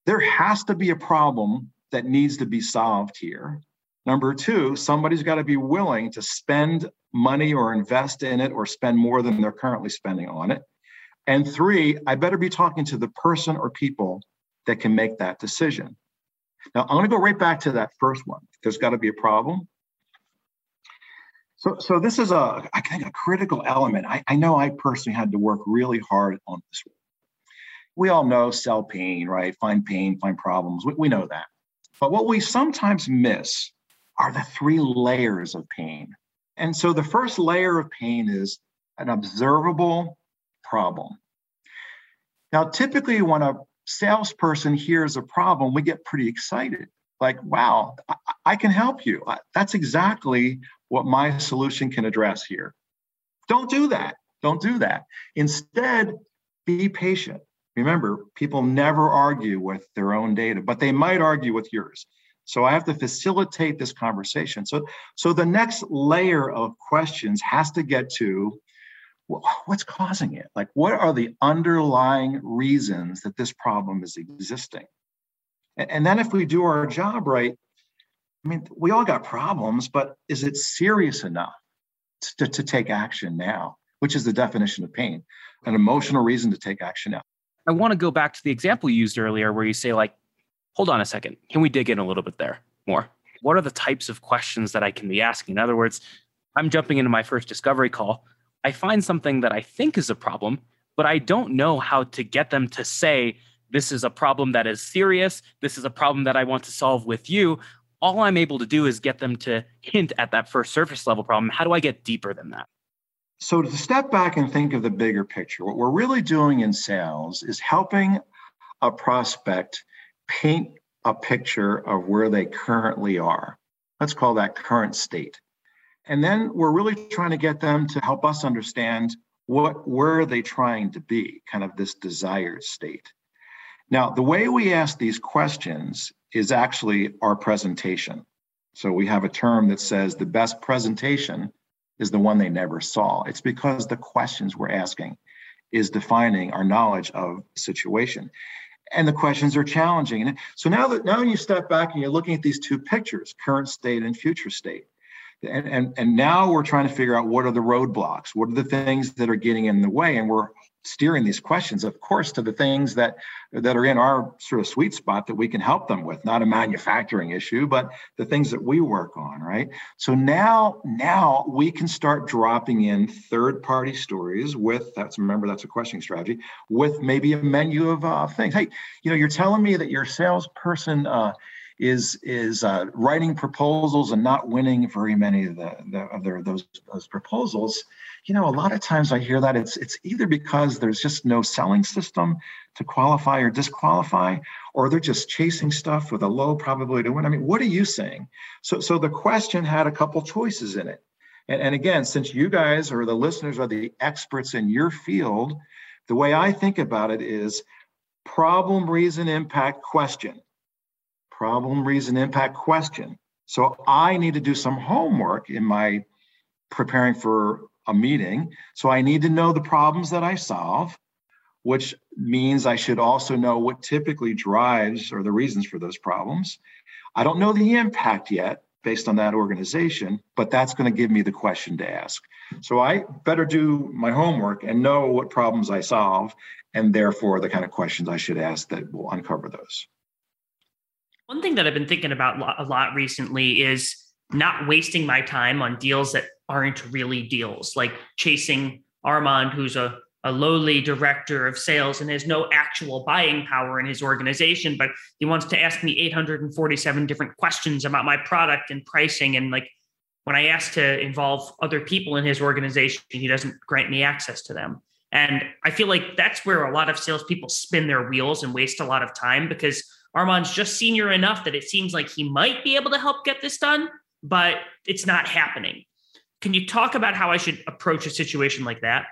there 0.05 0.21
has 0.21 0.65
to 0.65 0.75
be 0.75 0.91
a 0.91 0.97
problem 0.97 1.73
that 1.91 2.05
needs 2.05 2.37
to 2.39 2.47
be 2.47 2.61
solved 2.61 3.17
here. 3.19 3.61
Number 4.05 4.35
two, 4.35 4.77
somebody's 4.77 5.23
got 5.23 5.37
to 5.37 5.45
be 5.45 5.57
willing 5.57 6.13
to 6.13 6.23
spend 6.23 6.91
money 7.13 7.55
or 7.55 7.73
invest 7.73 8.23
in 8.23 8.41
it 8.41 8.53
or 8.53 8.67
spend 8.67 8.99
more 8.99 9.23
than 9.23 9.41
they're 9.41 9.53
currently 9.53 9.89
spending 9.89 10.29
on 10.29 10.51
it. 10.51 10.63
And 11.27 11.51
three, 11.51 11.99
I 12.07 12.15
better 12.15 12.39
be 12.39 12.51
talking 12.51 12.85
to 12.87 12.99
the 12.99 13.09
person 13.09 13.57
or 13.57 13.71
people 13.71 14.23
that 14.67 14.81
can 14.81 14.95
make 14.95 15.19
that 15.19 15.41
decision. 15.41 15.97
Now, 16.75 16.83
I'm 16.83 16.97
going 16.97 17.05
to 17.05 17.09
go 17.09 17.21
right 17.21 17.39
back 17.39 17.61
to 17.61 17.73
that 17.73 17.91
first 17.99 18.23
one. 18.27 18.41
There's 18.63 18.79
got 18.79 18.91
to 18.91 18.99
be 18.99 19.09
a 19.09 19.13
problem. 19.13 19.67
So, 21.59 21.77
so 21.79 21.99
this 21.99 22.19
is 22.19 22.33
a, 22.33 22.69
I 22.75 22.81
think, 22.83 23.07
a 23.07 23.11
critical 23.11 23.63
element. 23.67 24.07
I, 24.07 24.23
I 24.29 24.37
know 24.37 24.57
I 24.57 24.71
personally 24.71 25.17
had 25.17 25.33
to 25.33 25.39
work 25.39 25.61
really 25.67 26.01
hard 26.01 26.39
on 26.47 26.61
this. 26.71 26.83
We 27.95 28.11
all 28.11 28.25
know 28.25 28.51
sell 28.51 28.83
pain, 28.83 29.27
right? 29.27 29.57
Find 29.59 29.85
pain, 29.85 30.19
find 30.19 30.37
problems. 30.37 30.85
We, 30.85 30.95
we 30.95 31.09
know 31.09 31.27
that. 31.31 31.47
But 31.99 32.13
what 32.13 32.27
we 32.27 32.41
sometimes 32.41 33.09
miss 33.09 33.73
are 34.19 34.33
the 34.33 34.43
three 34.43 34.79
layers 34.81 35.55
of 35.55 35.67
pain. 35.69 36.15
And 36.59 36.77
so 36.77 36.93
the 36.93 37.03
first 37.03 37.39
layer 37.39 37.79
of 37.79 37.91
pain 37.91 38.29
is 38.29 38.59
an 38.99 39.09
observable 39.09 40.19
problem. 40.63 41.19
Now, 42.53 42.65
typically, 42.65 43.23
when 43.23 43.43
a 43.43 43.55
salesperson 43.87 44.75
hears 44.75 45.17
a 45.17 45.23
problem, 45.23 45.75
we 45.75 45.83
get 45.83 46.05
pretty 46.05 46.29
excited. 46.29 46.89
Like, 47.21 47.43
wow, 47.43 47.97
I, 48.09 48.17
I 48.45 48.57
can 48.57 48.71
help 48.71 49.07
you. 49.07 49.25
That's 49.55 49.75
exactly 49.75 50.61
what 50.89 51.05
my 51.05 51.39
solution 51.39 51.91
can 51.91 52.05
address 52.05 52.45
here. 52.45 52.75
Don't 53.49 53.71
do 53.71 53.89
that. 53.89 54.17
Don't 54.43 54.61
do 54.61 54.79
that. 54.79 55.05
Instead, 55.35 56.13
be 56.67 56.89
patient. 56.89 57.41
Remember, 57.77 58.25
people 58.35 58.63
never 58.63 59.09
argue 59.11 59.61
with 59.61 59.87
their 59.95 60.15
own 60.15 60.35
data, 60.35 60.61
but 60.63 60.81
they 60.81 60.93
might 60.93 61.21
argue 61.21 61.53
with 61.53 61.69
yours. 61.73 62.07
So 62.45 62.65
I 62.65 62.73
have 62.73 62.85
to 62.85 62.95
facilitate 62.95 63.79
this 63.79 63.93
conversation. 63.93 64.65
So, 64.67 64.87
so 65.17 65.33
the 65.33 65.45
next 65.45 65.85
layer 65.91 66.51
of 66.51 66.79
questions 66.79 67.43
has 67.43 67.73
to 67.73 67.83
get 67.83 68.11
to 68.15 68.59
what's 69.27 69.85
causing 69.85 70.35
it? 70.35 70.47
Like, 70.55 70.69
what 70.75 70.93
are 70.93 71.13
the 71.13 71.35
underlying 71.43 72.41
reasons 72.43 73.23
that 73.23 73.37
this 73.37 73.53
problem 73.53 74.05
is 74.05 74.17
existing? 74.17 74.87
And, 75.77 75.91
and 75.91 76.07
then 76.07 76.19
if 76.19 76.33
we 76.33 76.45
do 76.45 76.65
our 76.65 76.87
job 76.87 77.27
right, 77.27 77.57
I 78.47 78.49
mean, 78.49 78.65
we 78.77 78.93
all 78.93 79.05
got 79.05 79.25
problems, 79.25 79.89
but 79.89 80.17
is 80.29 80.45
it 80.45 80.57
serious 80.57 81.25
enough 81.25 81.53
to, 82.39 82.47
to 82.47 82.63
take 82.63 82.91
action 82.91 83.37
now? 83.37 83.77
Which 83.99 84.15
is 84.15 84.25
the 84.25 84.33
definition 84.33 84.85
of 84.85 84.93
pain, 84.93 85.25
an 85.65 85.75
emotional 85.75 86.23
reason 86.23 86.53
to 86.53 86.57
take 86.57 86.81
action 86.81 87.11
now. 87.11 87.23
I 87.67 87.73
want 87.73 87.91
to 87.91 87.97
go 87.97 88.13
back 88.13 88.35
to 88.35 88.41
the 88.45 88.53
example 88.53 88.89
you 88.89 89.01
used 89.01 89.19
earlier 89.19 89.53
where 89.53 89.65
you 89.65 89.73
say, 89.73 89.93
like, 89.93 90.15
hold 90.75 90.89
on 90.89 91.01
a 91.01 91.05
second, 91.05 91.39
can 91.51 91.61
we 91.61 91.69
dig 91.69 91.91
in 91.91 91.99
a 91.99 92.07
little 92.07 92.23
bit 92.23 92.39
there 92.39 92.61
more? 92.87 93.09
What 93.43 93.57
are 93.57 93.63
the 93.63 93.73
types 93.73 94.09
of 94.09 94.23
questions 94.23 94.71
that 94.73 94.85
I 94.85 94.93
can 94.93 95.09
be 95.09 95.21
asking? 95.21 95.55
In 95.55 95.59
other 95.59 95.75
words, 95.75 96.01
I'm 96.57 96.71
jumping 96.71 96.99
into 96.99 97.11
my 97.11 97.25
first 97.25 97.49
discovery 97.49 97.91
call. 97.91 98.27
I 98.63 98.71
find 98.71 99.03
something 99.03 99.41
that 99.41 99.51
I 99.51 99.61
think 99.61 99.99
is 99.99 100.09
a 100.09 100.15
problem, 100.15 100.61
but 100.97 101.05
I 101.05 101.19
don't 101.19 101.55
know 101.55 101.81
how 101.81 102.05
to 102.05 102.23
get 102.23 102.51
them 102.51 102.69
to 102.69 102.85
say, 102.85 103.39
this 103.71 103.91
is 103.91 104.05
a 104.05 104.11
problem 104.11 104.53
that 104.53 104.67
is 104.67 104.81
serious. 104.81 105.43
This 105.61 105.77
is 105.77 105.85
a 105.85 105.91
problem 105.91 106.25
that 106.25 106.37
I 106.37 106.45
want 106.45 106.65
to 106.65 106.71
solve 106.71 107.05
with 107.05 107.29
you. 107.29 107.59
All 108.03 108.21
I'm 108.21 108.37
able 108.37 108.59
to 108.59 108.67
do 108.67 108.87
is 108.87 109.01
get 109.01 109.19
them 109.19 109.37
to 109.37 109.65
hint 109.81 110.13
at 110.19 110.33
that 110.33 110.49
first 110.49 110.73
surface 110.73 111.07
level 111.07 111.25
problem. 111.25 111.51
How 111.51 111.65
do 111.65 111.73
I 111.73 111.81
get 111.81 112.05
deeper 112.05 112.35
than 112.35 112.51
that? 112.51 112.67
So, 113.39 113.63
to 113.63 113.77
step 113.77 114.11
back 114.11 114.37
and 114.37 114.51
think 114.51 114.73
of 114.73 114.83
the 114.83 114.91
bigger 114.91 115.25
picture, 115.25 115.65
what 115.65 115.77
we're 115.77 115.91
really 115.91 116.23
doing 116.23 116.61
in 116.61 116.73
sales 116.73 117.43
is 117.43 117.61
helping 117.61 118.19
a 118.81 118.91
prospect 118.91 119.85
paint 120.29 120.73
a 121.05 121.15
picture 121.15 121.77
of 121.77 122.09
where 122.09 122.29
they 122.29 122.47
currently 122.47 123.19
are. 123.19 123.57
Let's 124.01 124.13
call 124.15 124.35
that 124.35 124.57
current 124.57 124.97
state. 124.97 125.41
And 126.05 126.23
then 126.23 126.51
we're 126.53 126.73
really 126.73 126.97
trying 127.09 127.31
to 127.31 127.37
get 127.37 127.61
them 127.61 127.87
to 127.89 128.01
help 128.01 128.25
us 128.25 128.45
understand 128.45 129.17
what 129.47 129.89
where 129.89 130.21
are 130.21 130.27
they 130.27 130.43
trying 130.43 130.93
to 130.93 131.01
be, 131.01 131.43
kind 131.51 131.63
of 131.63 131.77
this 131.77 131.95
desired 131.95 132.65
state. 132.65 133.13
Now, 133.89 134.11
the 134.11 134.23
way 134.23 134.49
we 134.49 134.73
ask 134.73 134.99
these 134.99 135.21
questions 135.21 136.13
is 136.37 136.53
actually 136.53 137.15
our 137.23 137.37
presentation. 137.37 138.25
So 138.75 138.93
we 138.93 139.07
have 139.07 139.25
a 139.25 139.29
term 139.29 139.69
that 139.69 139.81
says 139.81 140.15
the 140.15 140.27
best 140.27 140.61
presentation 140.61 141.53
is 141.99 142.11
the 142.11 142.19
one 142.19 142.39
they 142.39 142.51
never 142.51 142.81
saw. 142.81 143.23
It's 143.23 143.41
because 143.41 143.87
the 143.87 143.97
questions 143.97 144.57
we're 144.57 144.71
asking 144.71 145.17
is 145.73 145.91
defining 145.91 146.53
our 146.53 146.65
knowledge 146.65 147.11
of 147.13 147.43
situation. 147.57 148.31
And 148.93 149.09
the 149.09 149.13
questions 149.13 149.57
are 149.57 149.65
challenging. 149.65 150.29
And 150.29 150.39
so 150.55 150.69
now 150.71 150.89
that 150.89 151.05
now 151.05 151.23
you 151.23 151.37
step 151.37 151.69
back 151.69 151.93
and 151.93 152.03
you're 152.03 152.11
looking 152.11 152.35
at 152.35 152.43
these 152.43 152.61
two 152.61 152.79
pictures, 152.79 153.35
current 153.45 153.69
state 153.69 154.03
and 154.03 154.17
future 154.17 154.51
state. 154.51 154.87
And, 155.43 155.69
and, 155.69 155.95
and 155.97 156.17
now 156.17 156.53
we're 156.53 156.63
trying 156.63 156.89
to 156.89 156.95
figure 156.95 157.17
out 157.17 157.27
what 157.27 157.47
are 157.47 157.53
the 157.53 157.61
roadblocks, 157.61 158.35
what 158.35 158.49
are 158.49 158.55
the 158.55 158.65
things 158.65 159.15
that 159.15 159.29
are 159.29 159.37
getting 159.37 159.67
in 159.67 159.83
the 159.83 159.91
way, 159.91 160.17
and 160.17 160.29
we're 160.29 160.49
steering 160.87 161.25
these 161.25 161.41
questions, 161.41 161.85
of 161.85 162.01
course, 162.01 162.33
to 162.33 162.43
the 162.43 162.53
things 162.53 162.95
that 162.95 163.17
that 163.53 163.77
are 163.77 163.85
in 163.85 163.99
our 163.99 164.35
sort 164.39 164.61
of 164.61 164.67
sweet 164.67 164.93
spot 164.95 165.27
that 165.27 165.35
we 165.35 165.49
can 165.49 165.61
help 165.61 165.89
them 165.89 166.05
with. 166.05 166.25
Not 166.25 166.43
a 166.43 166.47
manufacturing 166.47 167.31
issue, 167.31 167.67
but 167.67 167.91
the 168.17 168.25
things 168.25 168.51
that 168.51 168.63
we 168.63 168.81
work 168.81 169.17
on, 169.17 169.41
right? 169.41 169.69
So 169.97 170.15
now, 170.15 170.81
now 170.85 171.45
we 171.49 171.71
can 171.71 171.89
start 171.89 172.27
dropping 172.27 172.83
in 172.83 173.09
third-party 173.09 173.95
stories 173.95 174.57
with 174.57 174.95
that's 174.95 175.19
remember 175.19 175.47
that's 175.47 175.65
a 175.65 175.69
questioning 175.69 176.03
strategy 176.03 176.39
with 176.69 177.01
maybe 177.01 177.33
a 177.33 177.43
menu 177.43 177.91
of 177.91 178.05
uh, 178.05 178.27
things. 178.27 178.55
Hey, 178.55 178.69
you 179.03 179.11
know, 179.11 179.17
you're 179.17 179.29
telling 179.29 179.63
me 179.63 179.77
that 179.77 179.91
your 179.91 180.05
salesperson. 180.05 181.07
Uh, 181.07 181.33
is 181.79 182.19
is 182.23 182.65
uh, 182.65 182.87
writing 182.95 183.35
proposals 183.35 184.13
and 184.13 184.23
not 184.23 184.49
winning 184.49 184.89
very 184.89 185.15
many 185.15 185.47
of 185.47 185.57
the, 185.57 185.77
the 185.91 186.01
of 186.05 186.25
their 186.25 186.43
those 186.43 186.67
those 186.93 187.07
proposals. 187.07 187.83
You 188.25 188.35
know 188.35 188.49
a 188.49 188.51
lot 188.51 188.73
of 188.73 188.81
times 188.81 189.13
i 189.13 189.19
hear 189.19 189.41
that 189.41 189.57
it's 189.57 189.77
it's 189.77 189.99
either 190.03 190.27
because 190.27 190.79
there's 190.79 191.01
just 191.01 191.25
no 191.25 191.43
selling 191.43 191.85
system 191.85 192.37
to 192.77 192.85
qualify 192.85 193.41
or 193.41 193.51
disqualify 193.51 194.39
or 194.75 194.89
they're 194.89 195.01
just 195.01 195.29
chasing 195.29 195.71
stuff 195.71 196.13
with 196.13 196.23
a 196.23 196.29
low 196.29 196.55
probability 196.57 197.05
to 197.05 197.13
win. 197.13 197.27
I 197.27 197.29
mean 197.29 197.47
what 197.47 197.61
are 197.61 197.65
you 197.65 197.85
saying? 197.85 198.29
So 198.63 198.81
so 198.81 198.99
the 198.99 199.11
question 199.11 199.65
had 199.65 199.87
a 199.87 199.93
couple 199.93 200.23
choices 200.23 200.77
in 200.77 200.89
it. 200.89 201.03
And, 201.49 201.61
and 201.61 201.75
again 201.75 202.05
since 202.05 202.35
you 202.35 202.49
guys 202.49 202.91
or 202.91 203.05
the 203.05 203.15
listeners 203.15 203.59
are 203.59 203.69
the 203.69 203.93
experts 204.01 204.55
in 204.55 204.71
your 204.71 204.91
field 204.91 205.59
the 206.09 206.15
way 206.15 206.33
i 206.33 206.53
think 206.53 206.79
about 206.79 207.11
it 207.11 207.21
is 207.21 207.63
problem 208.25 208.89
reason 208.91 209.29
impact 209.29 209.83
question 209.83 210.41
problem, 211.37 211.87
reason, 211.87 212.17
impact 212.17 212.55
question. 212.55 213.19
So 213.47 213.77
I 213.87 214.17
need 214.17 214.35
to 214.35 214.41
do 214.41 214.55
some 214.55 214.77
homework 214.77 215.51
in 215.51 215.65
my 215.65 216.05
preparing 216.71 217.15
for 217.15 217.61
a 217.87 217.95
meeting. 217.95 218.53
So 218.75 218.91
I 218.91 219.03
need 219.03 219.23
to 219.23 219.29
know 219.29 219.53
the 219.53 219.61
problems 219.61 220.11
that 220.11 220.25
I 220.25 220.35
solve, 220.35 220.97
which 221.63 221.95
means 222.17 222.67
I 222.67 222.77
should 222.77 222.99
also 222.99 223.37
know 223.37 223.59
what 223.59 223.83
typically 223.83 224.35
drives 224.35 225.13
or 225.13 225.23
the 225.23 225.33
reasons 225.33 225.67
for 225.67 225.79
those 225.79 225.99
problems. 225.99 226.59
I 227.15 227.23
don't 227.23 227.39
know 227.39 227.53
the 227.53 227.77
impact 227.77 228.31
yet 228.31 228.63
based 228.83 229.09
on 229.09 229.17
that 229.17 229.35
organization, 229.35 230.21
but 230.37 230.51
that's 230.51 230.75
going 230.75 230.91
to 230.91 230.97
give 230.97 231.11
me 231.11 231.23
the 231.23 231.33
question 231.33 231.77
to 231.79 231.89
ask. 231.89 232.23
So 232.63 232.79
I 232.79 233.05
better 233.25 233.45
do 233.45 233.91
my 233.93 234.11
homework 234.11 234.63
and 234.65 234.83
know 234.83 235.07
what 235.07 235.31
problems 235.31 235.71
I 235.71 235.81
solve 235.81 236.35
and 236.75 236.95
therefore 236.95 237.41
the 237.41 237.49
kind 237.49 237.65
of 237.65 237.71
questions 237.71 238.09
I 238.09 238.17
should 238.17 238.39
ask 238.39 238.69
that 238.69 238.93
will 238.93 239.11
uncover 239.11 239.49
those. 239.49 239.87
One 241.27 241.43
thing 241.43 241.57
that 241.57 241.67
I've 241.67 241.75
been 241.75 241.89
thinking 241.89 242.13
about 242.13 242.61
a 242.61 242.65
lot 242.65 242.95
recently 242.95 243.63
is 243.63 243.97
not 244.33 244.69
wasting 244.69 245.07
my 245.07 245.21
time 245.21 245.61
on 245.61 245.79
deals 245.79 246.13
that 246.13 246.25
aren't 246.49 246.85
really 246.93 247.23
deals, 247.23 247.75
like 247.75 247.93
chasing 248.17 248.85
Armand, 249.03 249.53
who's 249.53 249.77
a, 249.77 249.99
a 250.23 250.31
lowly 250.31 250.81
director 250.81 251.47
of 251.47 251.59
sales 251.59 252.01
and 252.01 252.11
has 252.11 252.27
no 252.27 252.49
actual 252.53 253.05
buying 253.05 253.45
power 253.47 253.81
in 253.81 253.87
his 253.87 254.03
organization, 254.03 254.77
but 254.77 254.91
he 255.19 255.25
wants 255.25 255.47
to 255.47 255.61
ask 255.61 255.83
me 255.83 255.99
847 255.99 257.07
different 257.07 257.37
questions 257.37 257.85
about 257.85 258.05
my 258.05 258.17
product 258.17 258.71
and 258.71 258.85
pricing. 258.85 259.37
And 259.37 259.51
like 259.51 259.69
when 260.25 260.37
I 260.37 260.47
ask 260.47 260.73
to 260.75 261.01
involve 261.01 261.53
other 261.61 261.81
people 261.81 262.17
in 262.17 262.25
his 262.25 262.41
organization, 262.41 263.03
he 263.11 263.27
doesn't 263.27 263.55
grant 263.67 263.91
me 263.91 264.03
access 264.03 264.43
to 264.43 264.55
them. 264.55 264.81
And 265.13 265.43
I 265.65 265.71
feel 265.71 265.87
like 265.87 266.17
that's 266.17 266.45
where 266.45 266.65
a 266.65 266.75
lot 266.75 266.89
of 266.89 266.99
salespeople 266.99 267.49
spin 267.49 267.87
their 267.87 268.09
wheels 268.09 268.43
and 268.43 268.53
waste 268.53 268.81
a 268.81 268.85
lot 268.85 269.03
of 269.03 269.15
time 269.15 269.49
because 269.49 269.83
Armand's 270.17 270.51
just 270.51 270.79
senior 270.79 271.13
enough 271.13 271.45
that 271.45 271.55
it 271.55 271.65
seems 271.65 271.93
like 271.93 272.09
he 272.09 272.25
might 272.25 272.65
be 272.65 272.75
able 272.77 272.91
to 272.91 272.99
help 272.99 273.27
get 273.27 273.43
this 273.43 273.59
done, 273.59 273.91
but 274.23 274.57
it's 274.87 275.07
not 275.07 275.29
happening. 275.29 275.85
Can 276.41 276.55
you 276.55 276.67
talk 276.67 276.95
about 276.95 277.15
how 277.15 277.31
I 277.31 277.37
should 277.37 277.63
approach 277.67 278.07
a 278.07 278.11
situation 278.11 278.65
like 278.65 278.81
that? 278.81 279.07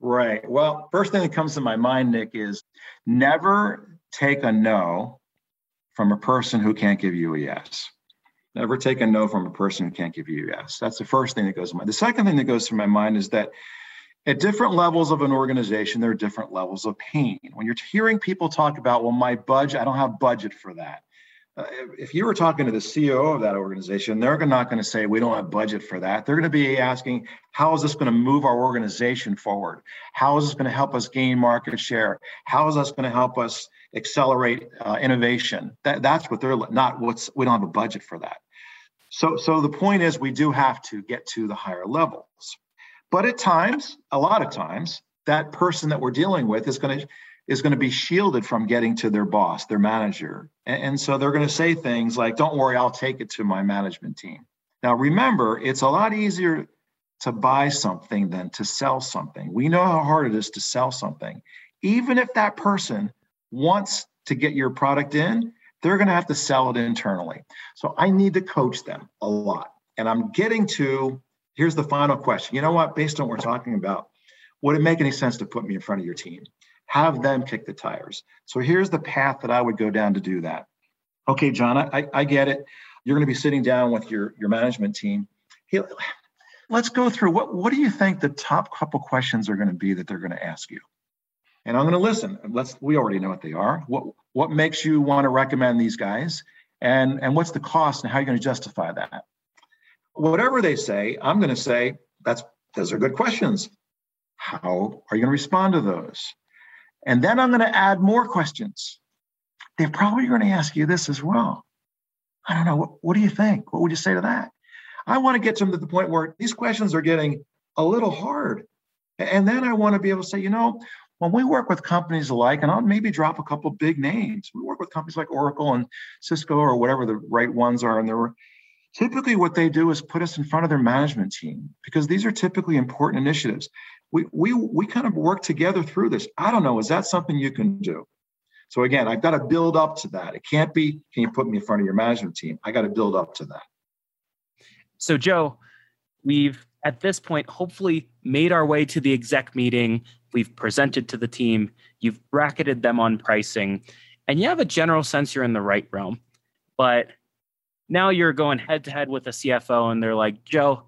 Right. 0.00 0.48
Well, 0.48 0.90
first 0.92 1.12
thing 1.12 1.22
that 1.22 1.32
comes 1.32 1.54
to 1.54 1.62
my 1.62 1.76
mind, 1.76 2.12
Nick, 2.12 2.30
is 2.34 2.62
never 3.06 3.98
take 4.12 4.44
a 4.44 4.52
no 4.52 5.18
from 5.94 6.12
a 6.12 6.18
person 6.18 6.60
who 6.60 6.74
can't 6.74 7.00
give 7.00 7.14
you 7.14 7.34
a 7.34 7.38
yes. 7.38 7.88
Never 8.54 8.76
take 8.76 9.00
a 9.00 9.06
no 9.06 9.26
from 9.26 9.46
a 9.46 9.50
person 9.50 9.86
who 9.86 9.92
can't 9.92 10.14
give 10.14 10.28
you 10.28 10.44
a 10.44 10.56
yes. 10.58 10.76
That's 10.78 10.98
the 10.98 11.06
first 11.06 11.34
thing 11.34 11.46
that 11.46 11.56
goes 11.56 11.70
to 11.70 11.76
my 11.76 11.78
mind. 11.78 11.88
The 11.88 11.94
second 11.94 12.26
thing 12.26 12.36
that 12.36 12.44
goes 12.44 12.68
through 12.68 12.78
my 12.78 12.86
mind 12.86 13.16
is 13.16 13.30
that 13.30 13.48
at 14.26 14.40
different 14.40 14.74
levels 14.74 15.10
of 15.10 15.22
an 15.22 15.32
organization, 15.32 16.00
there 16.00 16.10
are 16.10 16.14
different 16.14 16.52
levels 16.52 16.86
of 16.86 16.96
pain. 16.98 17.38
When 17.52 17.66
you're 17.66 17.76
hearing 17.90 18.18
people 18.18 18.48
talk 18.48 18.78
about, 18.78 19.02
well, 19.02 19.12
my 19.12 19.34
budget, 19.36 19.80
I 19.80 19.84
don't 19.84 19.96
have 19.96 20.18
budget 20.18 20.54
for 20.54 20.74
that. 20.74 21.02
uh, 21.56 21.64
if 21.98 22.14
you 22.14 22.24
were 22.24 22.34
talking 22.34 22.66
to 22.66 22.72
the 22.72 22.78
CEO 22.78 23.34
of 23.34 23.42
that 23.42 23.54
organization, 23.54 24.18
they're 24.18 24.38
not 24.46 24.68
going 24.68 24.82
to 24.82 24.88
say, 24.88 25.06
we 25.06 25.20
don't 25.20 25.36
have 25.36 25.50
budget 25.50 25.82
for 25.82 26.00
that. 26.00 26.26
They're 26.26 26.34
going 26.34 26.42
to 26.44 26.50
be 26.50 26.78
asking, 26.78 27.28
how 27.52 27.74
is 27.74 27.82
this 27.82 27.94
going 27.94 28.06
to 28.06 28.12
move 28.12 28.44
our 28.44 28.58
organization 28.58 29.36
forward? 29.36 29.82
How 30.14 30.36
is 30.38 30.46
this 30.46 30.54
going 30.54 30.64
to 30.64 30.70
help 30.76 30.94
us 30.94 31.08
gain 31.08 31.38
market 31.38 31.78
share? 31.78 32.18
How 32.44 32.68
is 32.68 32.74
this 32.74 32.90
going 32.90 33.04
to 33.04 33.10
help 33.10 33.38
us 33.38 33.68
accelerate 33.94 34.68
uh, 34.80 34.98
innovation? 35.00 35.76
That, 35.84 36.02
that's 36.02 36.28
what 36.30 36.40
they're 36.40 36.56
not 36.70 37.00
what's, 37.00 37.30
we 37.36 37.44
don't 37.44 37.60
have 37.60 37.68
a 37.68 37.72
budget 37.72 38.02
for 38.02 38.18
that. 38.18 38.38
So, 39.10 39.36
so 39.36 39.60
the 39.60 39.68
point 39.68 40.02
is 40.02 40.18
we 40.18 40.32
do 40.32 40.50
have 40.50 40.82
to 40.82 41.02
get 41.02 41.24
to 41.34 41.46
the 41.46 41.54
higher 41.54 41.86
levels. 41.86 42.26
But 43.14 43.26
at 43.26 43.38
times, 43.38 43.96
a 44.10 44.18
lot 44.18 44.44
of 44.44 44.50
times, 44.50 45.00
that 45.26 45.52
person 45.52 45.90
that 45.90 46.00
we're 46.00 46.10
dealing 46.10 46.48
with 46.48 46.66
is 46.66 46.80
going 46.80 46.98
to 46.98 47.08
is 47.46 47.62
going 47.62 47.70
to 47.70 47.78
be 47.78 47.88
shielded 47.88 48.44
from 48.44 48.66
getting 48.66 48.96
to 48.96 49.08
their 49.08 49.24
boss, 49.24 49.66
their 49.66 49.78
manager. 49.78 50.50
And, 50.66 50.82
and 50.82 51.00
so 51.00 51.16
they're 51.16 51.30
going 51.30 51.46
to 51.46 51.54
say 51.54 51.74
things 51.74 52.18
like, 52.18 52.34
don't 52.34 52.56
worry, 52.56 52.76
I'll 52.76 52.90
take 52.90 53.20
it 53.20 53.30
to 53.30 53.44
my 53.44 53.62
management 53.62 54.16
team. 54.16 54.44
Now, 54.82 54.94
remember, 54.94 55.60
it's 55.60 55.82
a 55.82 55.88
lot 55.88 56.12
easier 56.12 56.66
to 57.20 57.30
buy 57.30 57.68
something 57.68 58.30
than 58.30 58.50
to 58.50 58.64
sell 58.64 59.00
something. 59.00 59.54
We 59.54 59.68
know 59.68 59.84
how 59.84 60.02
hard 60.02 60.26
it 60.26 60.34
is 60.34 60.50
to 60.50 60.60
sell 60.60 60.90
something. 60.90 61.40
Even 61.82 62.18
if 62.18 62.34
that 62.34 62.56
person 62.56 63.12
wants 63.52 64.06
to 64.26 64.34
get 64.34 64.54
your 64.54 64.70
product 64.70 65.14
in, 65.14 65.52
they're 65.82 65.98
going 65.98 66.08
to 66.08 66.14
have 66.14 66.26
to 66.26 66.34
sell 66.34 66.68
it 66.70 66.76
internally. 66.76 67.44
So 67.76 67.94
I 67.96 68.10
need 68.10 68.34
to 68.34 68.40
coach 68.40 68.82
them 68.82 69.08
a 69.20 69.28
lot. 69.28 69.70
And 69.96 70.08
I'm 70.08 70.32
getting 70.32 70.66
to 70.78 71.22
here's 71.54 71.74
the 71.74 71.84
final 71.84 72.16
question. 72.16 72.56
You 72.56 72.62
know 72.62 72.72
what? 72.72 72.94
Based 72.94 73.20
on 73.20 73.28
what 73.28 73.38
we're 73.38 73.44
talking 73.44 73.74
about, 73.74 74.08
would 74.62 74.76
it 74.76 74.82
make 74.82 75.00
any 75.00 75.12
sense 75.12 75.38
to 75.38 75.46
put 75.46 75.64
me 75.64 75.74
in 75.74 75.80
front 75.80 76.00
of 76.00 76.06
your 76.06 76.14
team? 76.14 76.44
have 76.86 77.22
them 77.22 77.42
kick 77.42 77.66
the 77.66 77.72
tires. 77.72 78.22
So 78.46 78.60
here's 78.60 78.90
the 78.90 78.98
path 78.98 79.40
that 79.40 79.50
I 79.50 79.60
would 79.60 79.76
go 79.76 79.90
down 79.90 80.14
to 80.14 80.20
do 80.20 80.42
that. 80.42 80.66
Okay, 81.26 81.50
John, 81.50 81.76
I, 81.76 82.06
I 82.12 82.24
get 82.24 82.48
it. 82.48 82.64
You're 83.04 83.16
going 83.16 83.26
to 83.26 83.30
be 83.30 83.38
sitting 83.38 83.62
down 83.62 83.90
with 83.90 84.10
your, 84.10 84.34
your 84.38 84.48
management 84.48 84.94
team. 84.94 85.26
Hey, 85.66 85.80
let's 86.68 86.90
go 86.90 87.10
through 87.10 87.32
what, 87.32 87.54
what 87.54 87.72
do 87.72 87.80
you 87.80 87.90
think 87.90 88.20
the 88.20 88.28
top 88.28 88.74
couple 88.76 89.00
questions 89.00 89.48
are 89.48 89.56
going 89.56 89.68
to 89.68 89.74
be 89.74 89.94
that 89.94 90.06
they're 90.06 90.18
going 90.18 90.32
to 90.32 90.44
ask 90.44 90.70
you? 90.70 90.80
And 91.64 91.76
I'm 91.76 91.84
going 91.84 91.94
to 91.94 91.98
listen. 91.98 92.38
Let's 92.50 92.76
we 92.80 92.98
already 92.98 93.18
know 93.18 93.30
what 93.30 93.40
they 93.40 93.54
are. 93.54 93.82
What 93.86 94.04
what 94.34 94.50
makes 94.50 94.84
you 94.84 95.00
want 95.00 95.24
to 95.24 95.30
recommend 95.30 95.80
these 95.80 95.96
guys? 95.96 96.44
And 96.82 97.22
and 97.22 97.34
what's 97.34 97.52
the 97.52 97.60
cost 97.60 98.04
and 98.04 98.12
how 98.12 98.18
are 98.18 98.20
you 98.20 98.26
going 98.26 98.36
to 98.36 98.44
justify 98.44 98.92
that? 98.92 99.24
Whatever 100.14 100.62
they 100.62 100.76
say, 100.76 101.18
I'm 101.20 101.38
going 101.38 101.54
to 101.54 101.56
say 101.56 101.94
that's 102.24 102.42
those 102.74 102.92
are 102.92 102.98
good 102.98 103.14
questions. 103.14 103.68
How 104.36 105.02
are 105.10 105.16
you 105.16 105.22
going 105.22 105.28
to 105.28 105.42
respond 105.42 105.74
to 105.74 105.80
those? 105.80 106.22
And 107.06 107.22
then 107.22 107.38
I'm 107.38 107.50
going 107.50 107.60
to 107.60 107.76
add 107.76 108.00
more 108.00 108.26
questions. 108.26 108.98
They're 109.78 109.90
probably 109.90 110.26
going 110.26 110.40
to 110.40 110.48
ask 110.48 110.74
you 110.76 110.86
this 110.86 111.08
as 111.08 111.22
well. 111.22 111.64
I 112.46 112.54
don't 112.54 112.64
know. 112.64 112.76
What, 112.76 112.90
what 113.00 113.14
do 113.14 113.20
you 113.20 113.28
think? 113.28 113.72
What 113.72 113.82
would 113.82 113.90
you 113.90 113.96
say 113.96 114.14
to 114.14 114.20
that? 114.22 114.50
I 115.06 115.18
want 115.18 115.34
to 115.34 115.40
get 115.40 115.58
them 115.58 115.70
to 115.72 115.76
the 115.76 115.86
point 115.86 116.10
where 116.10 116.34
these 116.38 116.54
questions 116.54 116.94
are 116.94 117.00
getting 117.00 117.44
a 117.76 117.84
little 117.84 118.10
hard. 118.10 118.64
And 119.18 119.46
then 119.46 119.64
I 119.64 119.74
want 119.74 119.94
to 119.94 120.00
be 120.00 120.10
able 120.10 120.22
to 120.22 120.28
say, 120.28 120.38
you 120.38 120.50
know, 120.50 120.80
when 121.18 121.32
we 121.32 121.44
work 121.44 121.68
with 121.68 121.82
companies 121.82 122.30
like, 122.30 122.62
and 122.62 122.70
I'll 122.70 122.80
maybe 122.80 123.10
drop 123.10 123.38
a 123.38 123.44
couple 123.44 123.70
big 123.70 123.98
names, 123.98 124.50
we 124.54 124.62
work 124.62 124.80
with 124.80 124.90
companies 124.90 125.16
like 125.16 125.30
Oracle 125.30 125.74
and 125.74 125.86
Cisco 126.20 126.56
or 126.56 126.76
whatever 126.76 127.06
the 127.06 127.16
right 127.16 127.52
ones 127.52 127.84
are. 127.84 127.98
And 127.98 128.08
they're 128.08 128.34
typically 128.94 129.36
what 129.36 129.54
they 129.54 129.68
do 129.68 129.90
is 129.90 130.00
put 130.00 130.22
us 130.22 130.38
in 130.38 130.44
front 130.44 130.64
of 130.64 130.70
their 130.70 130.78
management 130.78 131.32
team 131.32 131.68
because 131.84 132.06
these 132.06 132.24
are 132.24 132.32
typically 132.32 132.76
important 132.76 133.20
initiatives 133.20 133.68
we 134.14 134.24
we 134.30 134.52
we 134.54 134.86
kind 134.86 135.06
of 135.08 135.14
work 135.14 135.42
together 135.42 135.82
through 135.82 136.08
this. 136.08 136.28
I 136.38 136.52
don't 136.52 136.62
know. 136.62 136.78
Is 136.78 136.86
that 136.88 137.04
something 137.04 137.36
you 137.36 137.50
can 137.50 137.78
do? 137.78 138.06
So 138.68 138.84
again, 138.84 139.08
I've 139.08 139.20
got 139.20 139.32
to 139.32 139.40
build 139.40 139.76
up 139.76 139.96
to 139.98 140.08
that. 140.08 140.36
It 140.36 140.42
can't 140.48 140.72
be, 140.72 141.00
can 141.12 141.22
you 141.22 141.30
put 141.30 141.46
me 141.46 141.58
in 141.58 141.64
front 141.64 141.82
of 141.82 141.84
your 141.84 141.94
management 141.94 142.36
team? 142.36 142.58
I 142.64 142.70
got 142.70 142.82
to 142.82 142.88
build 142.88 143.14
up 143.14 143.34
to 143.34 143.44
that. 143.46 143.62
So 144.98 145.18
Joe, 145.18 145.58
we've 146.24 146.64
at 146.84 147.00
this 147.00 147.18
point 147.18 147.50
hopefully 147.50 148.08
made 148.22 148.52
our 148.52 148.64
way 148.64 148.84
to 148.86 149.00
the 149.00 149.12
exec 149.12 149.54
meeting. 149.56 150.02
We've 150.32 150.54
presented 150.54 151.08
to 151.08 151.16
the 151.16 151.28
team. 151.28 151.72
You've 151.98 152.20
bracketed 152.30 152.82
them 152.82 153.00
on 153.00 153.18
pricing, 153.18 153.82
and 154.28 154.38
you 154.38 154.48
have 154.48 154.60
a 154.60 154.64
general 154.64 155.02
sense 155.02 155.34
you're 155.34 155.44
in 155.44 155.54
the 155.54 155.60
right 155.60 155.88
realm. 155.90 156.20
But 156.78 157.08
now 157.88 158.08
you're 158.10 158.32
going 158.32 158.58
head 158.58 158.84
to 158.84 158.90
head 158.90 159.08
with 159.08 159.26
a 159.26 159.30
CFO, 159.30 159.92
and 159.92 160.02
they're 160.02 160.14
like, 160.14 160.44
Joe, 160.44 160.84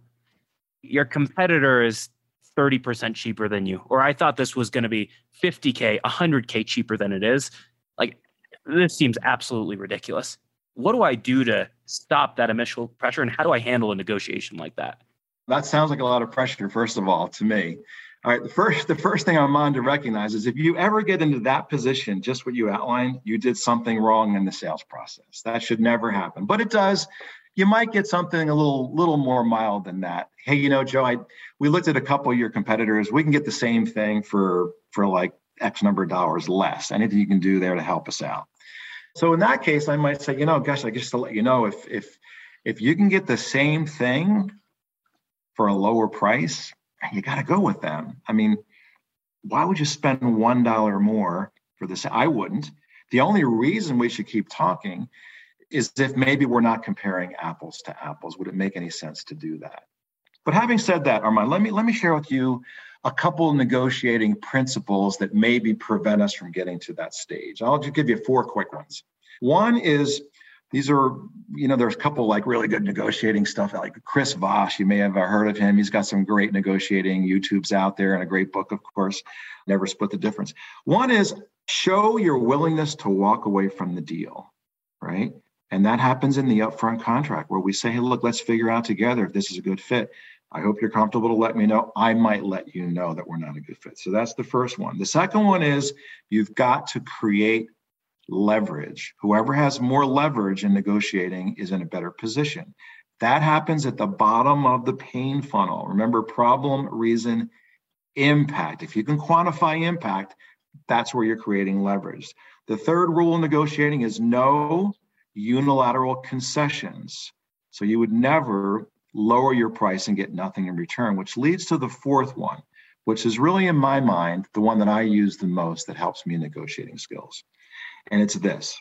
your 0.83 1.05
competitor 1.05 1.83
is 1.83 2.09
30% 2.57 3.15
cheaper 3.15 3.49
than 3.49 3.67
you, 3.67 3.83
or 3.89 4.01
I 4.01 4.13
thought 4.13 4.37
this 4.37 4.57
was 4.57 4.71
going 4.71 4.85
to 4.85 4.89
be 4.89 5.11
50K, 5.43 6.01
100K 6.01 6.67
cheaper 6.67 6.97
than 6.97 7.13
it 7.13 7.23
is. 7.23 7.51
Like, 7.99 8.17
this 8.65 8.97
seems 8.97 9.19
absolutely 9.23 9.77
ridiculous. 9.77 10.39
What 10.75 10.93
do 10.93 11.03
I 11.03 11.15
do 11.15 11.45
to 11.45 11.69
stop 11.85 12.37
that 12.37 12.51
initial 12.51 12.89
pressure, 12.89 13.23
and 13.23 13.31
how 13.31 13.43
do 13.43 13.53
I 13.53 13.59
handle 13.59 13.93
a 13.93 13.95
negotiation 13.95 14.57
like 14.57 14.77
that? 14.77 15.03
That 15.49 15.65
sounds 15.65 15.91
like 15.91 16.01
a 16.01 16.05
lot 16.05 16.23
of 16.23 16.31
pressure, 16.33 16.69
first 16.69 16.97
of 16.97 17.09
all, 17.09 17.29
to 17.29 17.45
me. 17.45 17.79
All 18.27 18.33
right, 18.33 18.43
the 18.43 18.49
first 18.49 18.89
the 18.89 18.97
first 18.97 19.25
thing 19.25 19.39
I'm 19.39 19.55
on 19.55 19.73
to 19.75 19.83
recognize 19.83 20.35
is 20.35 20.47
if 20.47 20.57
you 20.57 20.77
ever 20.77 21.01
get 21.03 21.23
into 21.23 21.39
that 21.41 21.69
position, 21.69 22.21
just 22.21 22.45
what 22.45 22.57
you 22.57 22.69
outlined, 22.69 23.21
you 23.23 23.39
did 23.39 23.57
something 23.57 23.97
wrong 23.99 24.35
in 24.35 24.45
the 24.45 24.51
sales 24.51 24.83
process. 24.83 25.43
That 25.45 25.63
should 25.63 25.79
never 25.79 26.11
happen, 26.11 26.45
but 26.45 26.61
it 26.61 26.69
does 26.69 27.07
you 27.57 27.65
might 27.65 27.91
get 27.91 28.07
something 28.07 28.51
a 28.51 28.55
little 28.55 28.95
little 28.95 29.17
more 29.17 29.43
mild 29.43 29.85
than 29.85 30.01
that. 30.01 30.31
Hey, 30.45 30.57
you 30.57 30.69
know, 30.69 30.85
Joe, 30.85 31.05
I 31.05 31.17
we 31.59 31.69
looked 31.69 31.89
at 31.89 31.97
a 31.97 32.01
couple 32.01 32.31
of 32.31 32.39
your 32.39 32.51
competitors. 32.51 33.11
We 33.11 33.23
can 33.23 33.33
get 33.33 33.45
the 33.45 33.51
same 33.51 33.87
thing 33.87 34.23
for 34.23 34.73
for 34.91 35.07
like 35.07 35.33
X 35.61 35.83
number 35.83 36.03
of 36.03 36.11
dollars 36.11 36.49
less. 36.49 36.93
Anything 36.93 37.19
you 37.19 37.27
can 37.27 37.41
do 37.41 37.59
there 37.59 37.75
to 37.75 37.83
help 37.83 38.09
us 38.09 38.23
out. 38.23 38.45
So 39.17 39.33
in 39.33 39.41
that 39.41 39.63
case, 39.63 39.89
I 39.89 39.97
might 39.97 40.21
say, 40.21 40.39
you 40.39 40.45
know, 40.45 40.61
gosh, 40.61 40.85
I 40.85 40.91
guess 40.91 41.11
to 41.11 41.17
let 41.17 41.33
you 41.33 41.43
know 41.43 41.65
if 41.65 41.89
if 41.89 42.19
if 42.65 42.81
you 42.83 42.95
can 42.95 43.09
get 43.09 43.27
the 43.27 43.39
same 43.39 43.87
thing 43.87 44.53
for 45.55 45.69
a 45.69 45.75
lower 45.75 46.09
price, 46.09 46.75
you 47.13 47.23
got 47.23 47.37
to 47.37 47.43
go 47.43 47.61
with 47.61 47.81
them. 47.81 48.21
I 48.27 48.33
mean, 48.33 48.57
why 49.43 49.65
would 49.65 49.79
you 49.79 49.85
spend 49.85 50.39
one 50.39 50.63
dollar 50.63 50.99
more 50.99 51.53
for 51.77 51.87
this? 51.87 52.07
I 52.11 52.27
wouldn't. 52.27 52.71
The 53.11 53.21
only 53.21 53.45
reason 53.45 53.99
we 53.99 54.09
should 54.09 54.27
keep 54.27 54.49
talking 54.49 55.09
is 55.71 55.93
if 55.99 56.17
maybe 56.17 56.47
we're 56.47 56.61
not 56.61 56.83
comparing 56.83 57.35
apples 57.37 57.83
to 57.83 58.05
apples. 58.05 58.39
Would 58.39 58.49
it 58.49 58.55
make 58.55 58.77
any 58.77 58.91
sense 58.91 59.25
to 59.25 59.35
do 59.35 59.59
that? 59.59 59.85
But 60.45 60.55
having 60.55 60.79
said 60.79 61.05
that, 61.05 61.23
Armand, 61.23 61.51
let 61.51 61.61
me 61.61 61.71
let 61.71 61.85
me 61.85 61.93
share 61.93 62.15
with 62.15 62.31
you 62.31 62.63
a 63.05 63.11
couple 63.11 63.53
negotiating 63.53 64.37
principles 64.37 65.17
that 65.19 65.35
maybe 65.35 65.75
prevent 65.75 66.23
us 66.23 66.35
from 66.35 66.53
getting 66.53 66.79
to 66.81 66.93
that 66.95 67.15
stage. 67.15 67.63
I'll 67.63 67.79
just 67.79 67.95
give 67.95 68.09
you 68.09 68.17
four 68.25 68.45
quick 68.45 68.73
ones. 68.73 69.05
One 69.41 69.77
is 69.77 70.23
these 70.73 70.91
are, 70.91 71.17
you 71.55 71.69
know, 71.69 71.77
there's 71.77 71.95
a 71.95 71.99
couple 71.99 72.27
like 72.27 72.47
really 72.47 72.69
good 72.69 72.83
negotiating 72.83 73.47
stuff 73.47 73.73
like 73.73 74.03
Chris 74.05 74.33
Voss. 74.33 74.79
You 74.79 74.87
may 74.87 74.99
have 74.99 75.15
heard 75.15 75.49
of 75.49 75.57
him. 75.57 75.77
He's 75.77 75.91
got 75.91 76.07
some 76.07 76.25
great 76.25 76.53
negotiating 76.53 77.27
YouTubes 77.27 77.73
out 77.73 77.97
there 77.97 78.15
and 78.15 78.23
a 78.23 78.27
great 78.27 78.53
book, 78.53 78.73
of 78.73 78.83
course, 78.83 79.23
Never 79.67 79.87
Split 79.87 80.11
the 80.11 80.17
Difference. 80.17 80.55
One 80.85 81.11
is 81.11 81.35
show 81.69 82.17
your 82.17 82.39
willingness 82.39 82.95
to 82.97 83.09
walk 83.09 83.47
away 83.47 83.69
from 83.69 83.95
the 83.95 84.01
deal, 84.01 84.53
right? 85.01 85.33
And 85.71 85.87
that 85.87 86.01
happens 86.01 86.39
in 86.39 86.49
the 86.49 86.61
upfront 86.61 87.03
contract 87.03 87.51
where 87.51 87.61
we 87.61 87.73
say, 87.73 87.93
hey, 87.93 88.01
look, 88.01 88.23
let's 88.23 88.41
figure 88.41 88.71
out 88.71 88.85
together 88.85 89.27
if 89.27 89.33
this 89.33 89.51
is 89.51 89.59
a 89.59 89.63
good 89.63 89.81
fit. 89.81 90.11
I 90.53 90.61
hope 90.61 90.81
you're 90.81 90.91
comfortable 90.91 91.29
to 91.29 91.35
let 91.35 91.57
me 91.57 91.67
know. 91.67 91.93
I 91.97 92.15
might 92.15 92.45
let 92.45 92.75
you 92.75 92.87
know 92.87 93.15
that 93.15 93.27
we're 93.27 93.37
not 93.37 93.57
a 93.57 93.61
good 93.61 93.79
fit. 93.79 93.99
So 93.99 94.11
that's 94.11 94.35
the 94.35 94.45
first 94.45 94.79
one. 94.79 94.97
The 94.99 95.07
second 95.07 95.45
one 95.45 95.63
is 95.63 95.93
you've 96.31 96.55
got 96.55 96.87
to 96.89 97.01
create 97.01 97.69
leverage. 98.29 99.15
Whoever 99.21 99.53
has 99.53 99.81
more 99.81 100.05
leverage 100.05 100.65
in 100.65 100.75
negotiating 100.75 101.57
is 101.59 101.73
in 101.73 101.83
a 101.83 101.87
better 101.87 102.11
position. 102.11 102.75
That 103.21 103.43
happens 103.43 103.87
at 103.87 103.97
the 103.97 104.07
bottom 104.07 104.67
of 104.67 104.85
the 104.85 104.95
pain 104.95 105.43
funnel. 105.43 105.87
Remember, 105.87 106.23
problem, 106.23 106.89
reason, 106.91 107.51
impact. 108.15 108.83
If 108.83 108.97
you 108.97 109.05
can 109.05 109.19
quantify 109.19 109.83
impact, 109.83 110.35
that's 110.89 111.15
where 111.15 111.25
you're 111.25 111.37
creating 111.37 111.83
leverage. 111.83 112.35
The 112.67 112.77
third 112.77 113.11
rule 113.11 113.35
in 113.35 113.41
negotiating 113.41 114.03
is 114.03 114.21
no 114.21 114.93
unilateral 115.35 116.17
concessions. 116.17 117.33
So 117.71 117.85
you 117.85 117.99
would 117.99 118.13
never 118.13 118.89
lower 119.15 119.55
your 119.55 119.71
price 119.71 120.09
and 120.09 120.17
get 120.17 120.35
nothing 120.35 120.67
in 120.67 120.77
return, 120.77 121.17
which 121.17 121.37
leads 121.37 121.67
to 121.67 121.79
the 121.79 121.89
fourth 121.89 122.37
one, 122.37 122.63
which 123.05 123.25
is 123.25 123.39
really, 123.39 123.67
in 123.67 123.77
my 123.77 124.01
mind, 124.01 124.47
the 124.53 124.61
one 124.61 124.79
that 124.81 124.89
I 124.89 125.03
use 125.03 125.37
the 125.37 125.47
most 125.47 125.87
that 125.87 125.97
helps 125.97 126.27
me 126.27 126.35
in 126.35 126.41
negotiating 126.41 126.99
skills. 126.99 127.45
And 128.11 128.23
it's 128.23 128.35
this 128.35 128.81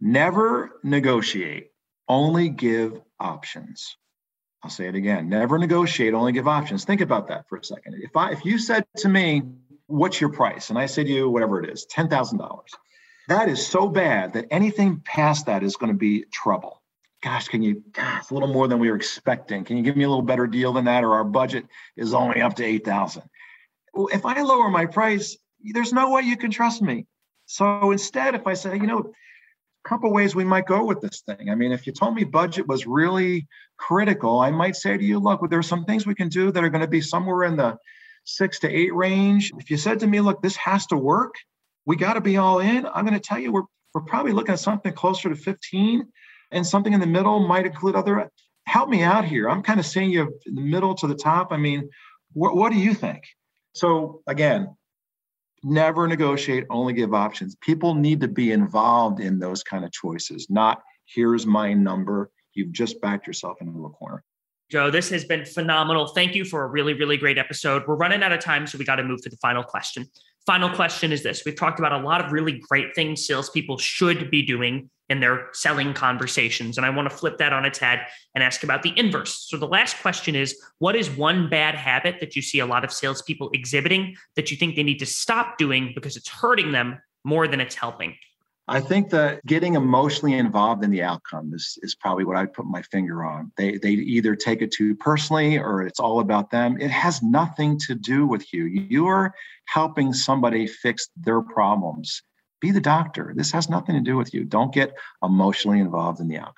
never 0.00 0.80
negotiate, 0.82 1.68
only 2.08 2.48
give 2.48 3.00
options. 3.18 3.96
I'll 4.62 4.70
say 4.70 4.88
it 4.88 4.94
again 4.94 5.28
never 5.28 5.58
negotiate, 5.58 6.14
only 6.14 6.32
give 6.32 6.48
options. 6.48 6.84
Think 6.84 7.00
about 7.00 7.28
that 7.28 7.48
for 7.48 7.58
a 7.58 7.64
second. 7.64 7.96
If, 8.02 8.16
I, 8.16 8.32
if 8.32 8.44
you 8.44 8.58
said 8.58 8.86
to 8.98 9.08
me, 9.08 9.42
What's 9.86 10.18
your 10.18 10.30
price? 10.30 10.70
And 10.70 10.78
I 10.78 10.86
said 10.86 11.06
to 11.06 11.12
you, 11.12 11.28
whatever 11.28 11.62
it 11.62 11.68
is, 11.68 11.86
$10,000 11.94 12.40
that 13.28 13.48
is 13.48 13.66
so 13.66 13.88
bad 13.88 14.34
that 14.34 14.46
anything 14.50 15.00
past 15.04 15.46
that 15.46 15.62
is 15.62 15.76
going 15.76 15.92
to 15.92 15.98
be 15.98 16.24
trouble. 16.30 16.82
Gosh, 17.22 17.48
can 17.48 17.62
you, 17.62 17.82
gosh, 17.92 18.30
a 18.30 18.34
little 18.34 18.52
more 18.52 18.68
than 18.68 18.78
we 18.78 18.90
were 18.90 18.96
expecting. 18.96 19.64
Can 19.64 19.78
you 19.78 19.82
give 19.82 19.96
me 19.96 20.04
a 20.04 20.08
little 20.08 20.22
better 20.22 20.46
deal 20.46 20.74
than 20.74 20.84
that? 20.84 21.04
Or 21.04 21.14
our 21.14 21.24
budget 21.24 21.66
is 21.96 22.12
only 22.12 22.42
up 22.42 22.54
to 22.56 22.64
8,000. 22.64 23.22
If 24.12 24.26
I 24.26 24.42
lower 24.42 24.68
my 24.68 24.86
price, 24.86 25.38
there's 25.62 25.92
no 25.92 26.10
way 26.10 26.22
you 26.22 26.36
can 26.36 26.50
trust 26.50 26.82
me. 26.82 27.06
So 27.46 27.90
instead, 27.90 28.34
if 28.34 28.46
I 28.46 28.54
say, 28.54 28.74
you 28.74 28.86
know, 28.86 29.12
a 29.84 29.88
couple 29.88 30.12
ways 30.12 30.34
we 30.34 30.44
might 30.44 30.66
go 30.66 30.84
with 30.84 31.00
this 31.00 31.22
thing. 31.26 31.50
I 31.50 31.54
mean, 31.54 31.72
if 31.72 31.86
you 31.86 31.92
told 31.92 32.14
me 32.14 32.24
budget 32.24 32.66
was 32.66 32.86
really 32.86 33.46
critical, 33.76 34.40
I 34.40 34.50
might 34.50 34.76
say 34.76 34.96
to 34.96 35.04
you, 35.04 35.18
look, 35.18 35.42
well, 35.42 35.50
there's 35.50 35.68
some 35.68 35.84
things 35.84 36.06
we 36.06 36.14
can 36.14 36.28
do 36.28 36.50
that 36.50 36.64
are 36.64 36.70
going 36.70 36.80
to 36.80 36.88
be 36.88 37.02
somewhere 37.02 37.44
in 37.44 37.56
the 37.56 37.76
six 38.24 38.60
to 38.60 38.68
eight 38.68 38.94
range. 38.94 39.52
If 39.58 39.70
you 39.70 39.76
said 39.76 40.00
to 40.00 40.06
me, 40.06 40.20
look, 40.20 40.42
this 40.42 40.56
has 40.56 40.86
to 40.86 40.96
work, 40.96 41.34
we 41.84 41.96
got 41.96 42.14
to 42.14 42.20
be 42.20 42.38
all 42.38 42.60
in, 42.60 42.86
I'm 42.86 43.04
going 43.04 43.18
to 43.18 43.20
tell 43.20 43.38
you 43.38 43.52
we're, 43.52 43.64
we're 43.92 44.02
probably 44.02 44.32
looking 44.32 44.54
at 44.54 44.60
something 44.60 44.92
closer 44.92 45.28
to 45.28 45.36
15 45.36 46.06
and 46.50 46.66
something 46.66 46.92
in 46.92 47.00
the 47.00 47.06
middle 47.06 47.46
might 47.46 47.66
include 47.66 47.94
other. 47.94 48.30
Help 48.66 48.88
me 48.88 49.02
out 49.02 49.26
here. 49.26 49.50
I'm 49.50 49.62
kind 49.62 49.78
of 49.78 49.84
seeing 49.84 50.10
you 50.10 50.38
in 50.46 50.54
the 50.54 50.62
middle 50.62 50.94
to 50.94 51.06
the 51.06 51.14
top. 51.14 51.52
I 51.52 51.58
mean, 51.58 51.90
what, 52.32 52.56
what 52.56 52.72
do 52.72 52.78
you 52.78 52.94
think? 52.94 53.24
So 53.74 54.22
again, 54.26 54.74
never 55.64 56.06
negotiate, 56.06 56.64
only 56.70 56.92
give 56.92 57.14
options. 57.14 57.56
People 57.56 57.94
need 57.94 58.20
to 58.20 58.28
be 58.28 58.52
involved 58.52 59.20
in 59.20 59.38
those 59.38 59.62
kind 59.62 59.84
of 59.84 59.92
choices, 59.92 60.48
not 60.50 60.82
here's 61.06 61.46
my 61.46 61.72
number. 61.72 62.30
You've 62.54 62.72
just 62.72 63.00
backed 63.00 63.26
yourself 63.26 63.58
into 63.60 63.84
a 63.84 63.90
corner. 63.90 64.22
Joe, 64.70 64.90
this 64.90 65.10
has 65.10 65.24
been 65.24 65.44
phenomenal. 65.44 66.08
Thank 66.08 66.34
you 66.34 66.44
for 66.44 66.64
a 66.64 66.66
really, 66.66 66.94
really 66.94 67.16
great 67.16 67.36
episode. 67.36 67.84
We're 67.86 67.96
running 67.96 68.22
out 68.22 68.32
of 68.32 68.40
time, 68.40 68.66
so 68.66 68.78
we 68.78 68.84
got 68.84 68.96
to 68.96 69.04
move 69.04 69.22
to 69.22 69.28
the 69.28 69.36
final 69.36 69.62
question. 69.62 70.06
Final 70.46 70.68
question 70.70 71.12
is 71.12 71.22
this 71.22 71.44
We've 71.44 71.56
talked 71.56 71.78
about 71.78 71.92
a 71.92 72.04
lot 72.04 72.24
of 72.24 72.32
really 72.32 72.60
great 72.68 72.94
things 72.94 73.26
salespeople 73.26 73.78
should 73.78 74.30
be 74.30 74.42
doing 74.42 74.90
in 75.08 75.20
their 75.20 75.48
selling 75.52 75.92
conversations. 75.92 76.76
And 76.76 76.86
I 76.86 76.90
want 76.90 77.10
to 77.10 77.14
flip 77.14 77.38
that 77.38 77.52
on 77.52 77.64
its 77.64 77.78
head 77.78 78.06
and 78.34 78.42
ask 78.42 78.62
about 78.62 78.82
the 78.82 78.92
inverse. 78.98 79.46
So 79.48 79.58
the 79.58 79.66
last 79.66 80.00
question 80.00 80.34
is 80.34 80.58
what 80.78 80.96
is 80.96 81.10
one 81.10 81.50
bad 81.50 81.74
habit 81.74 82.20
that 82.20 82.36
you 82.36 82.42
see 82.42 82.58
a 82.58 82.66
lot 82.66 82.84
of 82.84 82.92
salespeople 82.92 83.50
exhibiting 83.52 84.16
that 84.36 84.50
you 84.50 84.56
think 84.56 84.76
they 84.76 84.82
need 84.82 84.98
to 85.00 85.06
stop 85.06 85.58
doing 85.58 85.92
because 85.94 86.16
it's 86.16 86.28
hurting 86.28 86.72
them 86.72 86.98
more 87.22 87.46
than 87.46 87.60
it's 87.60 87.74
helping? 87.74 88.16
I 88.66 88.80
think 88.80 89.10
that 89.10 89.44
getting 89.44 89.74
emotionally 89.74 90.34
involved 90.34 90.82
in 90.84 90.90
the 90.90 91.02
outcome 91.02 91.52
is, 91.52 91.78
is 91.82 91.94
probably 91.94 92.24
what 92.24 92.36
I'd 92.36 92.52
put 92.52 92.64
my 92.64 92.80
finger 92.80 93.22
on. 93.22 93.52
They, 93.58 93.76
they 93.76 93.90
either 93.90 94.34
take 94.34 94.62
it 94.62 94.72
too 94.72 94.96
personally 94.96 95.58
or 95.58 95.82
it's 95.82 96.00
all 96.00 96.20
about 96.20 96.50
them. 96.50 96.80
It 96.80 96.90
has 96.90 97.22
nothing 97.22 97.78
to 97.80 97.94
do 97.94 98.26
with 98.26 98.52
you. 98.54 98.64
You're 98.64 99.34
helping 99.66 100.14
somebody 100.14 100.66
fix 100.66 101.08
their 101.14 101.42
problems. 101.42 102.22
Be 102.62 102.70
the 102.70 102.80
doctor. 102.80 103.34
This 103.36 103.52
has 103.52 103.68
nothing 103.68 103.96
to 103.96 104.00
do 104.00 104.16
with 104.16 104.32
you. 104.32 104.44
Don't 104.44 104.72
get 104.72 104.94
emotionally 105.22 105.80
involved 105.80 106.20
in 106.20 106.28
the 106.28 106.38
outcome. 106.38 106.54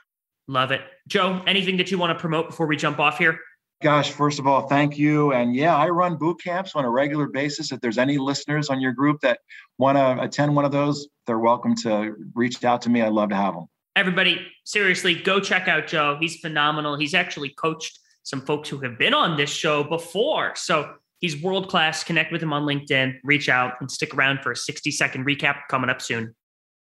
Love 0.46 0.70
it. 0.70 0.82
Joe, 1.08 1.42
anything 1.44 1.76
that 1.78 1.90
you 1.90 1.98
want 1.98 2.16
to 2.16 2.20
promote 2.20 2.46
before 2.46 2.66
we 2.66 2.76
jump 2.76 3.00
off 3.00 3.18
here? 3.18 3.40
Gosh, 3.82 4.10
first 4.10 4.38
of 4.38 4.46
all, 4.46 4.68
thank 4.68 4.96
you. 4.96 5.32
And 5.32 5.54
yeah, 5.54 5.76
I 5.76 5.88
run 5.90 6.16
boot 6.16 6.40
camps 6.42 6.74
on 6.74 6.84
a 6.84 6.90
regular 6.90 7.26
basis. 7.26 7.72
If 7.72 7.80
there's 7.80 7.98
any 7.98 8.16
listeners 8.16 8.70
on 8.70 8.80
your 8.80 8.92
group 8.92 9.20
that 9.20 9.40
want 9.76 9.98
to 9.98 10.22
attend 10.22 10.54
one 10.56 10.64
of 10.64 10.72
those, 10.72 11.08
they're 11.26 11.38
welcome 11.38 11.74
to 11.76 12.14
reach 12.34 12.64
out 12.64 12.80
to 12.82 12.88
me. 12.88 13.02
I'd 13.02 13.12
love 13.12 13.28
to 13.30 13.36
have 13.36 13.54
them. 13.54 13.66
Everybody, 13.94 14.46
seriously, 14.64 15.14
go 15.14 15.40
check 15.40 15.68
out 15.68 15.86
Joe. 15.86 16.16
He's 16.18 16.36
phenomenal. 16.36 16.96
He's 16.96 17.14
actually 17.14 17.50
coached 17.50 17.98
some 18.22 18.40
folks 18.40 18.68
who 18.68 18.78
have 18.78 18.98
been 18.98 19.14
on 19.14 19.36
this 19.36 19.50
show 19.50 19.84
before. 19.84 20.54
So 20.56 20.94
he's 21.20 21.40
world 21.42 21.68
class. 21.68 22.02
Connect 22.02 22.32
with 22.32 22.42
him 22.42 22.52
on 22.52 22.64
LinkedIn, 22.64 23.18
reach 23.24 23.48
out, 23.48 23.74
and 23.80 23.90
stick 23.90 24.14
around 24.14 24.40
for 24.40 24.52
a 24.52 24.56
60 24.56 24.90
second 24.90 25.26
recap 25.26 25.60
coming 25.68 25.90
up 25.90 26.00
soon. 26.00 26.34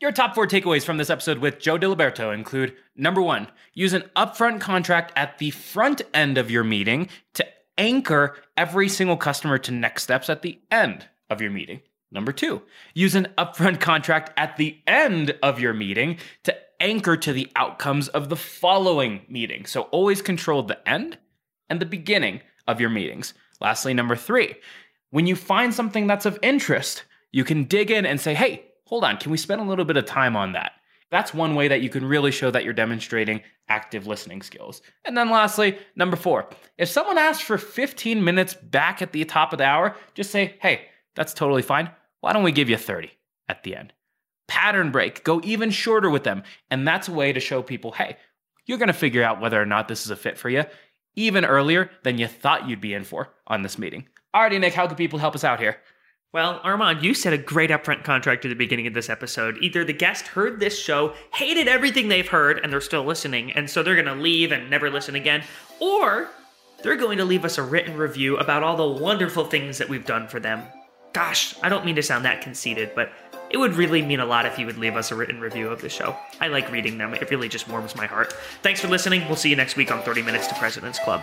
Your 0.00 0.10
top 0.10 0.34
four 0.34 0.46
takeaways 0.46 0.84
from 0.84 0.96
this 0.96 1.08
episode 1.08 1.38
with 1.38 1.60
Joe 1.60 1.78
Diliberto 1.78 2.34
include 2.34 2.74
number 2.96 3.22
one, 3.22 3.46
use 3.74 3.92
an 3.92 4.10
upfront 4.16 4.60
contract 4.60 5.12
at 5.14 5.38
the 5.38 5.50
front 5.50 6.02
end 6.12 6.36
of 6.36 6.50
your 6.50 6.64
meeting 6.64 7.08
to 7.34 7.46
anchor 7.78 8.36
every 8.56 8.88
single 8.88 9.16
customer 9.16 9.56
to 9.58 9.70
next 9.70 10.02
steps 10.02 10.28
at 10.28 10.42
the 10.42 10.60
end 10.70 11.06
of 11.30 11.40
your 11.40 11.52
meeting. 11.52 11.80
Number 12.10 12.32
two, 12.32 12.62
use 12.92 13.14
an 13.14 13.28
upfront 13.38 13.80
contract 13.80 14.32
at 14.36 14.56
the 14.56 14.78
end 14.88 15.36
of 15.44 15.60
your 15.60 15.72
meeting 15.72 16.18
to 16.42 16.56
anchor 16.80 17.16
to 17.16 17.32
the 17.32 17.50
outcomes 17.54 18.08
of 18.08 18.28
the 18.28 18.36
following 18.36 19.22
meeting. 19.28 19.64
So 19.64 19.82
always 19.82 20.22
control 20.22 20.64
the 20.64 20.88
end 20.88 21.18
and 21.70 21.80
the 21.80 21.86
beginning 21.86 22.40
of 22.66 22.80
your 22.80 22.90
meetings. 22.90 23.32
Lastly, 23.60 23.94
number 23.94 24.16
three, 24.16 24.56
when 25.10 25.28
you 25.28 25.36
find 25.36 25.72
something 25.72 26.08
that's 26.08 26.26
of 26.26 26.38
interest, 26.42 27.04
you 27.30 27.44
can 27.44 27.64
dig 27.64 27.92
in 27.92 28.04
and 28.04 28.20
say, 28.20 28.34
hey, 28.34 28.64
hold 28.84 29.04
on, 29.04 29.16
can 29.16 29.30
we 29.30 29.36
spend 29.36 29.60
a 29.60 29.64
little 29.64 29.84
bit 29.84 29.96
of 29.96 30.04
time 30.04 30.36
on 30.36 30.52
that? 30.52 30.72
That's 31.10 31.34
one 31.34 31.54
way 31.54 31.68
that 31.68 31.80
you 31.80 31.90
can 31.90 32.04
really 32.04 32.30
show 32.30 32.50
that 32.50 32.64
you're 32.64 32.72
demonstrating 32.72 33.42
active 33.68 34.06
listening 34.06 34.42
skills. 34.42 34.82
And 35.04 35.16
then 35.16 35.30
lastly, 35.30 35.78
number 35.96 36.16
four, 36.16 36.48
if 36.76 36.88
someone 36.88 37.18
asks 37.18 37.44
for 37.44 37.58
15 37.58 38.24
minutes 38.24 38.54
back 38.54 39.00
at 39.00 39.12
the 39.12 39.24
top 39.24 39.52
of 39.52 39.58
the 39.58 39.64
hour, 39.64 39.96
just 40.14 40.30
say, 40.30 40.56
hey, 40.60 40.86
that's 41.14 41.34
totally 41.34 41.62
fine. 41.62 41.90
Why 42.20 42.32
don't 42.32 42.42
we 42.42 42.52
give 42.52 42.68
you 42.68 42.76
30 42.76 43.10
at 43.48 43.62
the 43.62 43.76
end? 43.76 43.92
Pattern 44.48 44.90
break, 44.90 45.24
go 45.24 45.40
even 45.44 45.70
shorter 45.70 46.10
with 46.10 46.24
them. 46.24 46.42
And 46.70 46.86
that's 46.86 47.08
a 47.08 47.12
way 47.12 47.32
to 47.32 47.40
show 47.40 47.62
people, 47.62 47.92
hey, 47.92 48.16
you're 48.66 48.78
gonna 48.78 48.92
figure 48.92 49.22
out 49.22 49.40
whether 49.40 49.60
or 49.60 49.66
not 49.66 49.88
this 49.88 50.04
is 50.04 50.10
a 50.10 50.16
fit 50.16 50.38
for 50.38 50.48
you 50.48 50.64
even 51.16 51.44
earlier 51.44 51.90
than 52.02 52.18
you 52.18 52.26
thought 52.26 52.68
you'd 52.68 52.80
be 52.80 52.94
in 52.94 53.04
for 53.04 53.28
on 53.46 53.62
this 53.62 53.78
meeting. 53.78 54.08
Alrighty, 54.34 54.60
Nick, 54.60 54.74
how 54.74 54.86
can 54.86 54.96
people 54.96 55.18
help 55.18 55.34
us 55.34 55.44
out 55.44 55.60
here? 55.60 55.76
Well, 56.34 56.60
Armand, 56.64 57.04
you 57.04 57.14
said 57.14 57.32
a 57.32 57.38
great 57.38 57.70
upfront 57.70 58.02
contract 58.02 58.44
at 58.44 58.48
the 58.48 58.56
beginning 58.56 58.88
of 58.88 58.92
this 58.92 59.08
episode. 59.08 59.56
Either 59.60 59.84
the 59.84 59.92
guest 59.92 60.26
heard 60.26 60.58
this 60.58 60.76
show, 60.76 61.14
hated 61.32 61.68
everything 61.68 62.08
they've 62.08 62.26
heard, 62.26 62.58
and 62.58 62.72
they're 62.72 62.80
still 62.80 63.04
listening, 63.04 63.52
and 63.52 63.70
so 63.70 63.84
they're 63.84 63.94
going 63.94 64.04
to 64.06 64.20
leave 64.20 64.50
and 64.50 64.68
never 64.68 64.90
listen 64.90 65.14
again, 65.14 65.44
or 65.78 66.28
they're 66.82 66.96
going 66.96 67.18
to 67.18 67.24
leave 67.24 67.44
us 67.44 67.56
a 67.56 67.62
written 67.62 67.96
review 67.96 68.36
about 68.36 68.64
all 68.64 68.76
the 68.76 69.00
wonderful 69.00 69.44
things 69.44 69.78
that 69.78 69.88
we've 69.88 70.06
done 70.06 70.26
for 70.26 70.40
them. 70.40 70.64
Gosh, 71.12 71.54
I 71.62 71.68
don't 71.68 71.84
mean 71.84 71.94
to 71.94 72.02
sound 72.02 72.24
that 72.24 72.42
conceited, 72.42 72.90
but 72.96 73.12
it 73.50 73.58
would 73.58 73.76
really 73.76 74.02
mean 74.02 74.18
a 74.18 74.26
lot 74.26 74.44
if 74.44 74.58
you 74.58 74.66
would 74.66 74.78
leave 74.78 74.96
us 74.96 75.12
a 75.12 75.14
written 75.14 75.38
review 75.38 75.68
of 75.68 75.82
the 75.82 75.88
show. 75.88 76.16
I 76.40 76.48
like 76.48 76.68
reading 76.72 76.98
them, 76.98 77.14
it 77.14 77.30
really 77.30 77.48
just 77.48 77.68
warms 77.68 77.94
my 77.94 78.06
heart. 78.06 78.32
Thanks 78.60 78.80
for 78.80 78.88
listening. 78.88 79.24
We'll 79.28 79.36
see 79.36 79.50
you 79.50 79.56
next 79.56 79.76
week 79.76 79.92
on 79.92 80.02
30 80.02 80.22
Minutes 80.22 80.48
to 80.48 80.56
President's 80.56 80.98
Club. 80.98 81.22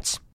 notes. 0.00 0.20